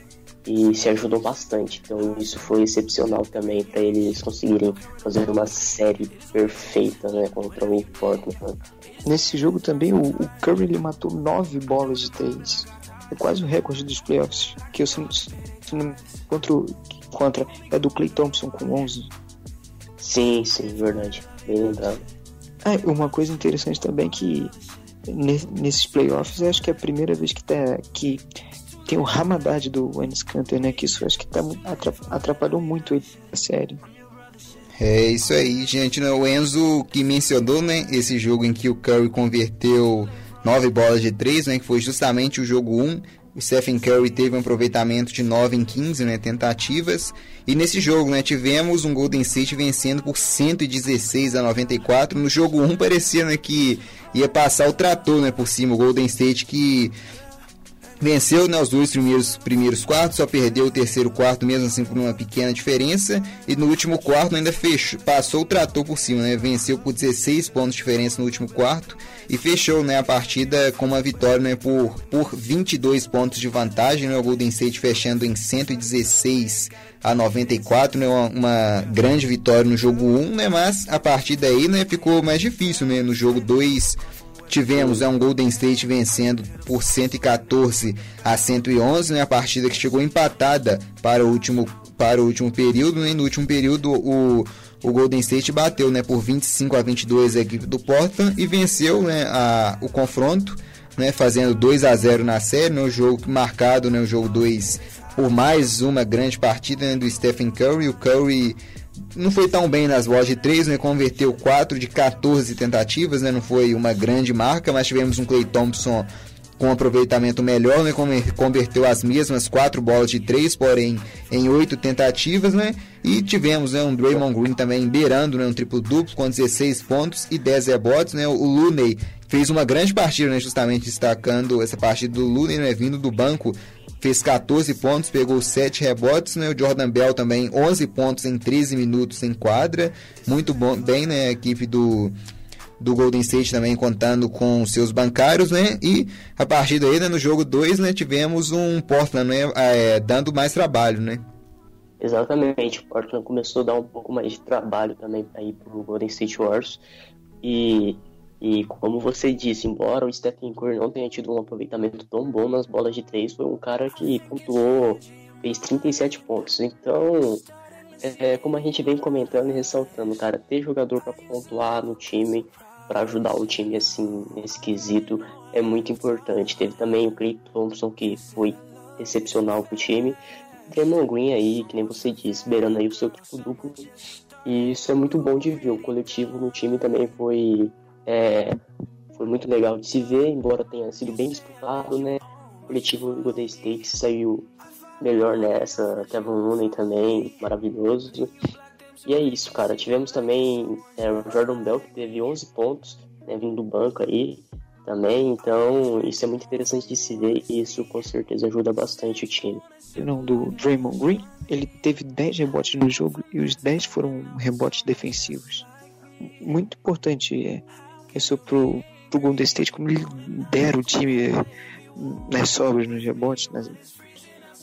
e 0.46 0.72
se 0.76 0.88
ajudam 0.88 1.20
bastante. 1.20 1.83
Então 1.85 2.16
isso 2.18 2.38
foi 2.38 2.62
excepcional 2.62 3.22
também 3.22 3.64
para 3.64 3.81
eles 3.81 4.22
conseguirem 4.22 4.72
fazer 4.98 5.29
uma 5.29 5.46
série 5.46 6.07
perfeita 6.33 7.11
né, 7.11 7.29
contra 7.29 7.64
o 7.64 7.85
Portland. 7.98 8.59
Nesse 9.05 9.37
jogo 9.37 9.59
também 9.59 9.92
o, 9.92 10.03
o 10.03 10.31
Curry 10.40 10.64
ele 10.64 10.79
matou 10.79 11.11
nove 11.11 11.59
bolas 11.59 11.98
de 11.98 12.12
três. 12.12 12.64
É 13.11 13.14
quase 13.16 13.42
o 13.42 13.46
recorde 13.46 13.83
dos 13.83 14.00
playoffs. 14.00 14.55
Que 14.72 14.83
eu 14.83 14.87
se 14.87 15.00
não, 15.00 15.94
contra, 16.29 16.55
contra 17.11 17.46
é 17.72 17.79
do 17.79 17.90
Clay 17.90 18.09
Thompson 18.09 18.50
com 18.50 18.72
11. 18.72 19.09
Sim, 20.00 20.44
sim, 20.44 20.68
verdade. 20.68 21.22
Bem 21.46 21.62
lembrado. 21.62 22.00
Ah, 22.64 22.72
uma 22.84 23.08
coisa 23.08 23.32
interessante 23.32 23.80
também 23.80 24.08
que 24.08 24.48
nesses 25.08 25.86
playoffs 25.86 26.42
acho 26.42 26.62
que 26.62 26.70
é 26.70 26.72
a 26.72 26.76
primeira 26.76 27.14
vez 27.14 27.32
que, 27.32 27.42
tá, 27.42 27.78
que 27.92 28.18
tem 28.86 28.98
o 28.98 29.02
Ramadad 29.02 29.66
do 29.68 30.02
Enes 30.02 30.22
Kanter, 30.22 30.60
né? 30.60 30.72
Que 30.72 30.84
isso 30.84 31.04
acho 31.06 31.18
que 31.18 31.26
tá, 31.26 31.40
atrapalhou 32.10 32.60
muito 32.60 32.94
ele 32.94 33.04
a 33.32 33.36
série. 33.36 33.78
É 34.80 35.06
isso 35.06 35.32
aí, 35.32 35.64
gente. 35.66 36.00
Né? 36.00 36.10
O 36.10 36.26
Enzo 36.26 36.84
que 36.90 37.04
mencionou, 37.04 37.60
né? 37.60 37.86
Esse 37.90 38.18
jogo 38.18 38.44
em 38.44 38.52
que 38.52 38.68
o 38.68 38.74
Curry 38.74 39.10
converteu 39.10 40.08
nove 40.44 40.70
bolas 40.70 41.02
de 41.02 41.12
três, 41.12 41.46
né? 41.46 41.58
Que 41.58 41.64
foi 41.64 41.80
justamente 41.80 42.40
o 42.40 42.44
jogo 42.44 42.82
1. 42.82 42.84
Um. 42.84 43.02
O 43.35 43.40
Stephen 43.40 43.79
Curry 43.79 44.11
teve 44.11 44.35
um 44.35 44.40
aproveitamento 44.40 45.12
de 45.12 45.23
9 45.23 45.57
em 45.57 45.64
15 45.64 46.05
né, 46.05 46.19
tentativas. 46.19 47.14
E 47.47 47.55
nesse 47.55 47.81
jogo 47.81 48.11
né, 48.11 48.23
tivemos 48.23 48.85
um 48.85 48.93
Golden 48.93 49.21
State 49.21 49.55
vencendo 49.55 50.03
por 50.03 50.16
116 50.16 51.37
a 51.37 51.43
94. 51.43 52.19
No 52.19 52.29
jogo 52.29 52.61
1 52.61 52.77
parecia 52.77 53.25
né, 53.25 53.37
que 53.37 53.79
ia 54.12 54.29
passar 54.29 54.69
o 54.69 54.73
trator 54.73 55.21
né, 55.21 55.31
por 55.31 55.47
cima. 55.47 55.75
O 55.75 55.79
Golden 55.79 56.07
State 56.07 56.45
que 56.45 56.90
Venceu 58.00 58.48
né, 58.48 58.58
os 58.58 58.70
dois 58.70 58.90
primeiros, 58.90 59.36
primeiros 59.36 59.84
quartos, 59.84 60.16
só 60.16 60.26
perdeu 60.26 60.66
o 60.66 60.70
terceiro 60.70 61.10
quarto, 61.10 61.44
mesmo 61.44 61.66
assim 61.66 61.84
por 61.84 61.98
uma 61.98 62.14
pequena 62.14 62.50
diferença. 62.50 63.22
E 63.46 63.54
no 63.54 63.66
último 63.66 63.98
quarto 63.98 64.34
ainda 64.34 64.50
fechou, 64.52 64.98
passou 65.00 65.42
o 65.42 65.44
trator 65.44 65.84
por 65.84 65.98
cima, 65.98 66.22
né? 66.22 66.36
Venceu 66.36 66.78
por 66.78 66.94
16 66.94 67.50
pontos 67.50 67.72
de 67.72 67.76
diferença 67.76 68.16
no 68.18 68.24
último 68.24 68.48
quarto 68.48 68.96
e 69.28 69.36
fechou 69.36 69.84
né, 69.84 69.98
a 69.98 70.02
partida 70.02 70.72
com 70.72 70.86
uma 70.86 71.02
vitória 71.02 71.38
né, 71.38 71.54
por, 71.54 71.94
por 72.10 72.34
22 72.34 73.06
pontos 73.06 73.38
de 73.38 73.48
vantagem. 73.48 74.08
Né, 74.08 74.16
o 74.16 74.22
Golden 74.22 74.48
State 74.48 74.80
fechando 74.80 75.26
em 75.26 75.36
116 75.36 76.70
a 77.02 77.14
94, 77.14 77.98
né, 77.98 78.08
uma, 78.08 78.28
uma 78.28 78.84
grande 78.92 79.26
vitória 79.26 79.64
no 79.64 79.76
jogo 79.76 80.04
1, 80.04 80.36
né, 80.36 80.48
mas 80.48 80.86
a 80.88 80.98
partir 80.98 81.36
daí 81.36 81.68
né, 81.68 81.84
ficou 81.88 82.22
mais 82.22 82.40
difícil. 82.40 82.86
Né, 82.86 83.02
no 83.02 83.14
jogo 83.14 83.40
2 83.40 83.96
tivemos 84.50 85.00
é 85.00 85.08
um 85.08 85.18
Golden 85.18 85.48
State 85.48 85.86
vencendo 85.86 86.42
por 86.66 86.82
114 86.82 87.94
a 88.22 88.36
111, 88.36 89.12
né, 89.12 89.22
a 89.22 89.26
partida 89.26 89.70
que 89.70 89.76
chegou 89.76 90.02
empatada 90.02 90.78
para 91.00 91.24
o 91.24 91.28
último 91.28 91.66
para 91.96 92.20
o 92.20 92.24
último 92.24 92.50
período, 92.50 93.00
né, 93.00 93.10
e 93.10 93.14
no 93.14 93.22
último 93.22 93.46
período 93.46 93.92
o 93.92 94.44
o 94.82 94.92
Golden 94.92 95.20
State 95.20 95.52
bateu, 95.52 95.90
né, 95.90 96.02
por 96.02 96.20
25 96.20 96.74
a 96.74 96.80
22 96.82 97.36
a 97.36 97.40
equipe 97.40 97.66
do 97.66 97.78
Portland 97.78 98.34
e 98.40 98.46
venceu, 98.46 99.02
né, 99.02 99.24
a, 99.24 99.76
o 99.82 99.90
confronto, 99.90 100.56
né, 100.96 101.12
fazendo 101.12 101.54
2 101.54 101.84
a 101.84 101.94
0 101.94 102.24
na 102.24 102.40
série, 102.40 102.72
no 102.72 102.84
né, 102.84 102.90
jogo 102.90 103.20
marcado, 103.26 103.90
né, 103.90 104.00
o 104.00 104.06
jogo 104.06 104.28
2 104.28 104.80
por 105.14 105.28
mais 105.28 105.82
uma 105.82 106.02
grande 106.02 106.38
partida 106.38 106.86
né, 106.86 106.96
do 106.96 107.08
Stephen 107.10 107.50
Curry, 107.50 107.88
o 107.88 107.94
Curry 107.94 108.56
não 109.16 109.30
foi 109.30 109.48
tão 109.48 109.68
bem 109.68 109.88
nas 109.88 110.06
bolas 110.06 110.26
de 110.26 110.36
3, 110.36 110.68
né? 110.68 110.78
Converteu 110.78 111.32
4 111.32 111.78
de 111.78 111.86
14 111.86 112.54
tentativas, 112.54 113.22
né? 113.22 113.30
Não 113.30 113.42
foi 113.42 113.74
uma 113.74 113.92
grande 113.92 114.32
marca, 114.32 114.72
mas 114.72 114.86
tivemos 114.86 115.18
um 115.18 115.24
Clay 115.24 115.44
Thompson 115.44 116.06
com 116.58 116.70
aproveitamento 116.70 117.42
melhor, 117.42 117.82
né? 117.82 117.92
Converteu 118.36 118.86
as 118.86 119.02
mesmas 119.02 119.48
4 119.48 119.80
bolas 119.80 120.10
de 120.10 120.20
3, 120.20 120.54
porém 120.56 121.00
em 121.32 121.48
8 121.48 121.76
tentativas, 121.76 122.52
né? 122.52 122.74
E 123.02 123.22
tivemos 123.22 123.72
né, 123.72 123.82
um 123.82 123.94
Draymond 123.94 124.38
Green 124.38 124.52
também 124.52 124.86
beirando 124.86 125.38
né, 125.38 125.46
um 125.46 125.54
triplo 125.54 125.80
duplo 125.80 126.14
com 126.14 126.28
16 126.28 126.82
pontos 126.82 127.26
e 127.30 127.38
10 127.38 127.68
rebotes, 127.68 128.12
né? 128.12 128.28
O 128.28 128.44
Looney 128.44 128.98
fez 129.30 129.48
uma 129.48 129.64
grande 129.64 129.94
partida, 129.94 130.28
né, 130.28 130.40
justamente 130.40 130.86
destacando 130.86 131.62
essa 131.62 131.76
partida 131.76 132.12
do 132.12 132.26
Lula, 132.26 132.56
né, 132.56 132.74
vindo 132.74 132.98
do 132.98 133.12
banco, 133.12 133.54
fez 134.00 134.22
14 134.22 134.74
pontos, 134.74 135.10
pegou 135.10 135.40
7 135.40 135.82
rebotes, 135.82 136.36
né? 136.36 136.48
O 136.48 136.58
Jordan 136.58 136.88
Bell 136.88 137.14
também 137.14 137.50
11 137.52 137.86
pontos 137.88 138.24
em 138.24 138.38
13 138.38 138.76
minutos 138.76 139.22
em 139.22 139.34
quadra. 139.34 139.92
Muito 140.26 140.54
bom, 140.54 140.76
bem, 140.76 141.06
né, 141.06 141.28
a 141.28 141.30
equipe 141.30 141.66
do 141.66 142.10
do 142.80 142.94
Golden 142.94 143.20
State 143.20 143.52
também 143.52 143.76
contando 143.76 144.28
com 144.30 144.64
seus 144.64 144.90
bancários, 144.90 145.50
né? 145.50 145.78
E 145.82 146.08
a 146.38 146.46
partir 146.46 146.78
daí, 146.78 146.98
né, 146.98 147.08
no 147.08 147.18
jogo 147.18 147.44
2, 147.44 147.78
né, 147.78 147.92
tivemos 147.92 148.52
um 148.52 148.80
Portland 148.80 149.28
né, 149.28 149.52
é, 149.54 150.00
dando 150.00 150.32
mais 150.32 150.54
trabalho, 150.54 150.98
né? 150.98 151.20
Exatamente, 152.00 152.80
o 152.80 152.84
Portland 152.84 153.22
começou 153.22 153.60
a 153.60 153.64
dar 153.66 153.74
um 153.74 153.82
pouco 153.82 154.10
mais 154.10 154.32
de 154.32 154.40
trabalho 154.40 154.94
também 154.94 155.26
ir 155.40 155.52
pro 155.52 155.82
Golden 155.82 156.08
State 156.08 156.38
Warriors. 156.38 156.80
E, 157.42 157.96
e 158.40 158.64
como 158.64 158.98
você 158.98 159.33
disse, 159.33 159.66
embora 159.66 160.07
o 160.07 160.12
Stephen 160.12 160.55
Curry 160.55 160.79
não 160.79 160.90
tenha 160.90 161.09
tido 161.09 161.33
um 161.33 161.38
aproveitamento 161.38 162.07
tão 162.07 162.31
bom 162.31 162.48
nas 162.48 162.66
bolas 162.66 162.94
de 162.94 163.03
três, 163.03 163.33
foi 163.33 163.46
um 163.46 163.57
cara 163.57 163.90
que 163.90 164.18
pontuou, 164.20 164.98
fez 165.40 165.59
37 165.59 166.20
pontos. 166.20 166.59
Então, 166.61 167.38
é, 168.03 168.38
como 168.38 168.57
a 168.57 168.61
gente 168.61 168.83
vem 168.83 168.96
comentando 168.96 169.50
e 169.50 169.53
ressaltando, 169.53 170.14
cara, 170.16 170.38
ter 170.38 170.62
jogador 170.62 171.03
para 171.03 171.12
pontuar 171.12 171.85
no 171.85 171.94
time, 171.94 172.46
para 172.88 173.03
ajudar 173.03 173.35
o 173.35 173.46
time 173.46 173.76
assim 173.76 174.24
nesse 174.35 174.59
quesito 174.59 175.24
é 175.53 175.61
muito 175.61 175.92
importante. 175.92 176.57
Teve 176.57 176.74
também 176.74 177.07
o 177.07 177.12
Clay 177.12 177.38
Thompson 177.53 177.90
que 177.90 178.16
foi 178.16 178.55
excepcional 178.98 179.62
pro 179.62 179.76
time 179.76 180.16
Draymond 180.70 181.07
Green 181.07 181.35
aí, 181.35 181.64
que 181.64 181.74
nem 181.74 181.85
você 181.85 182.12
disse, 182.12 182.48
beirando 182.48 182.79
aí 182.79 182.87
o 182.87 182.94
seu 182.94 183.11
triplo 183.11 183.38
duplo. 183.38 183.72
E 184.46 184.72
isso 184.72 184.90
é 184.90 184.94
muito 184.94 185.18
bom 185.18 185.38
de 185.38 185.50
ver. 185.50 185.70
O 185.70 185.79
coletivo 185.79 186.38
no 186.38 186.50
time 186.50 186.79
também 186.79 187.07
foi, 187.07 187.70
é, 188.11 188.57
foi 189.16 189.25
muito 189.25 189.49
legal 189.49 189.79
de 189.79 189.87
se 189.87 190.03
ver, 190.03 190.27
embora 190.27 190.64
tenha 190.64 190.90
sido 190.90 191.12
bem 191.12 191.29
disputado, 191.29 191.96
né? 191.96 192.18
O 192.64 192.66
coletivo 192.66 193.14
Golden 193.23 193.46
State 193.46 193.87
saiu 193.87 194.44
melhor 195.01 195.37
nessa. 195.38 196.05
Kevin 196.11 196.31
Looney 196.31 196.70
também, 196.70 197.37
maravilhoso. 197.40 198.29
E 199.07 199.14
é 199.14 199.20
isso, 199.20 199.53
cara. 199.53 199.77
Tivemos 199.77 200.11
também 200.11 200.77
é, 200.96 201.11
o 201.11 201.23
Jordan 201.31 201.62
Bell, 201.62 201.79
que 201.79 201.94
teve 201.94 202.20
11 202.20 202.46
pontos, 202.46 202.99
né, 203.27 203.37
vindo 203.38 203.57
do 203.57 203.62
banco 203.62 204.03
aí 204.03 204.40
também. 204.85 205.29
Então, 205.29 206.01
isso 206.03 206.25
é 206.25 206.29
muito 206.29 206.46
interessante 206.46 206.88
de 206.88 206.96
se 206.96 207.16
ver 207.16 207.44
e 207.49 207.61
isso 207.61 207.85
com 207.85 208.03
certeza 208.03 208.49
ajuda 208.49 208.73
bastante 208.73 209.25
o 209.25 209.29
time. 209.29 209.61
Não, 209.96 210.25
do 210.25 210.51
Draymond 210.51 210.99
Green, 210.99 211.25
ele 211.49 211.66
teve 211.66 212.03
10 212.03 212.38
rebotes 212.38 212.75
no 212.75 212.90
jogo 212.90 213.23
e 213.33 213.38
os 213.38 213.55
10 213.55 213.85
foram 213.85 214.25
rebotes 214.37 214.83
defensivos. 214.83 215.64
Muito 216.40 216.77
importante 216.77 217.46
é, 217.46 217.62
isso 218.14 218.37
pro, 218.37 218.83
pro 219.11 219.20
Golden 219.20 219.44
State, 219.44 219.73
como 219.73 219.90
ele 219.90 220.05
dera 220.51 220.79
o 220.79 220.83
time 220.83 221.31
nas 222.31 222.51
sobras, 222.51 222.87
nos 222.87 223.03
rebotes. 223.03 223.49
Nas... 223.53 223.70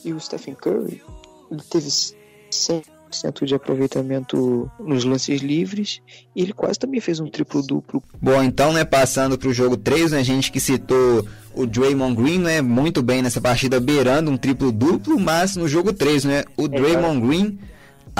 E 0.04 0.12
o 0.12 0.20
Stephen 0.20 0.54
Curry, 0.54 1.02
ele 1.50 1.62
teve 1.62 1.88
100 2.50 2.82
100% 3.10 3.44
de 3.44 3.54
aproveitamento 3.54 4.70
nos 4.78 5.04
lances 5.04 5.40
livres 5.40 6.00
e 6.34 6.42
ele 6.42 6.52
quase 6.52 6.78
também 6.78 7.00
fez 7.00 7.20
um 7.20 7.28
triplo-duplo. 7.28 8.02
Bom, 8.20 8.42
então, 8.42 8.72
né, 8.72 8.84
passando 8.84 9.38
para 9.38 9.48
o 9.48 9.52
jogo 9.52 9.76
3, 9.76 10.12
né, 10.12 10.18
a 10.18 10.22
gente 10.22 10.52
que 10.52 10.60
citou 10.60 11.26
o 11.54 11.66
Draymond 11.66 12.14
Green, 12.14 12.38
né, 12.38 12.62
muito 12.62 13.02
bem 13.02 13.22
nessa 13.22 13.40
partida, 13.40 13.80
beirando 13.80 14.30
um 14.30 14.36
triplo-duplo, 14.36 15.18
mas 15.18 15.56
no 15.56 15.66
jogo 15.66 15.92
3, 15.92 16.24
né, 16.24 16.44
o 16.56 16.68
Draymond 16.68 17.26
Green 17.26 17.58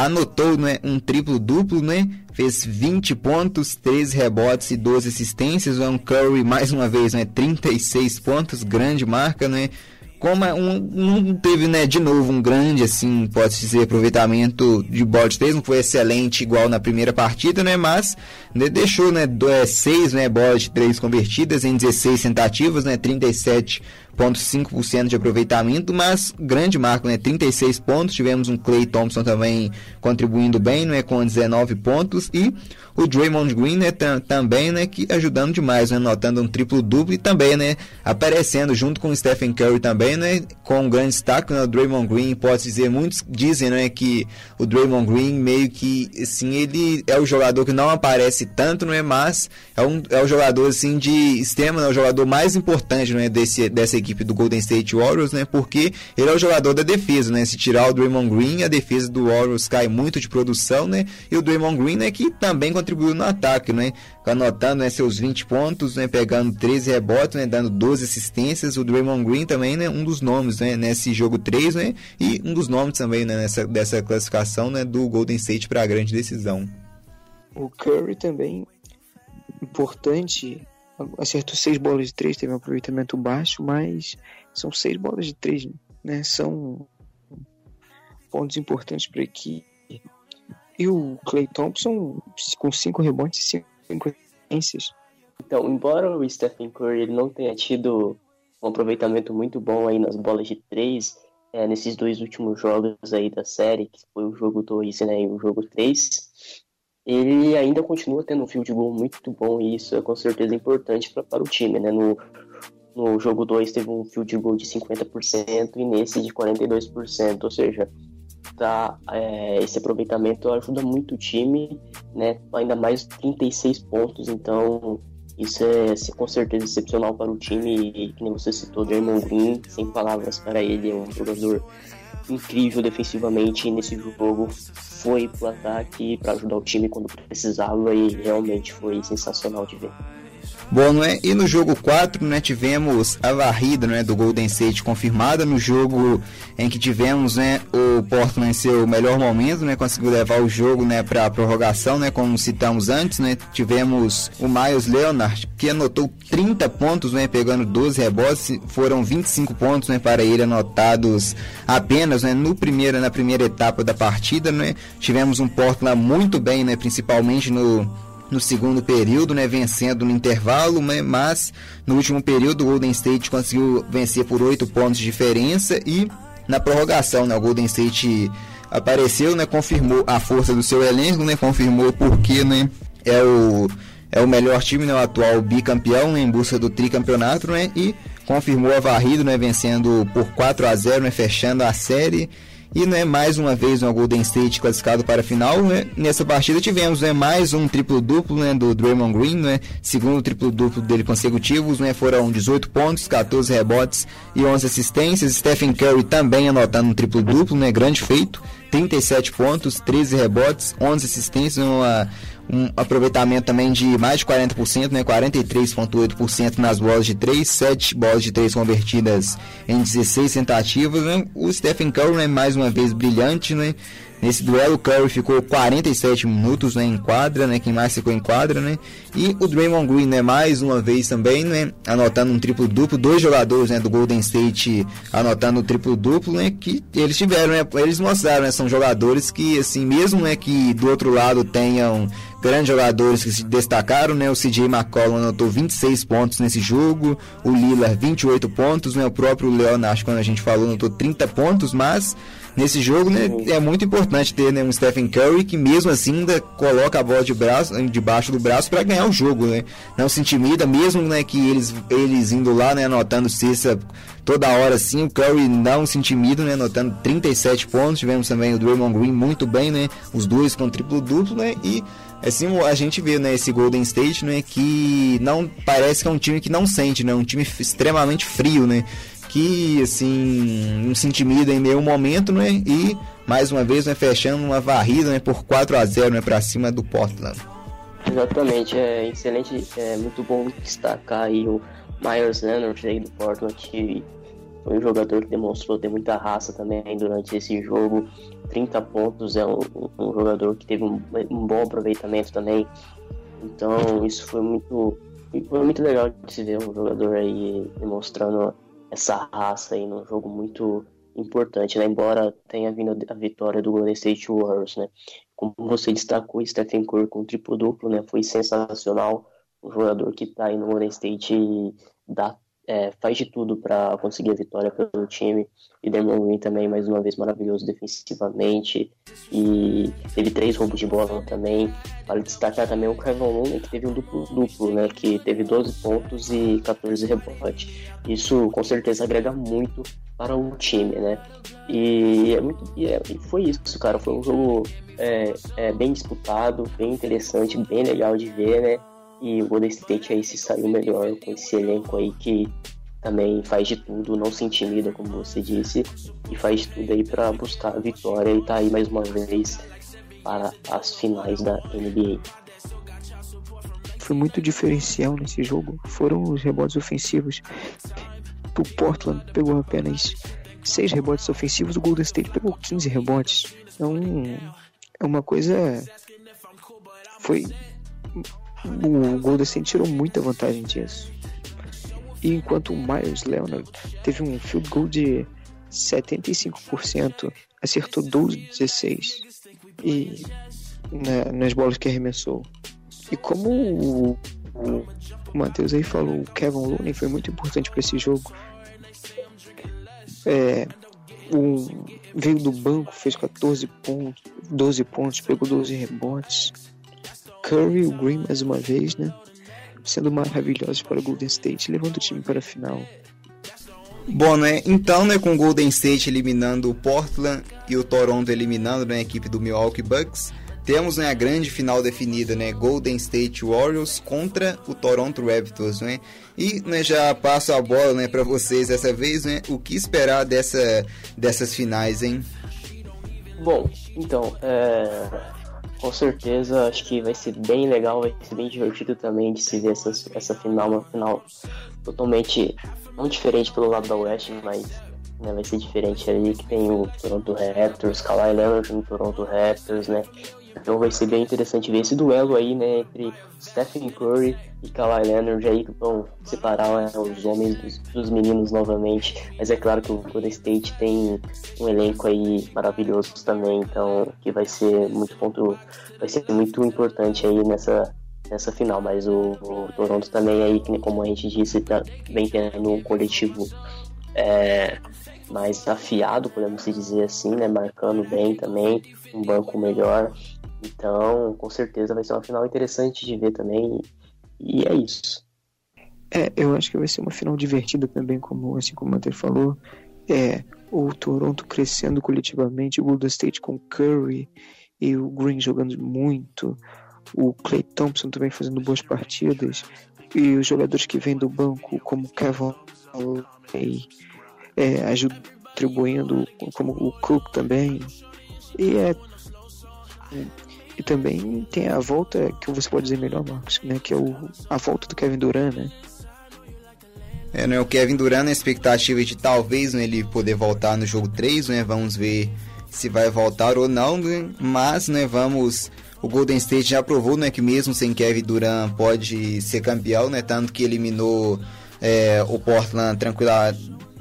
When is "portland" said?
148.03-148.51, 165.49-166.01, 286.83-287.39, 293.11-293.55, 368.77-369.25, 416.75-417.43, 532.39-532.97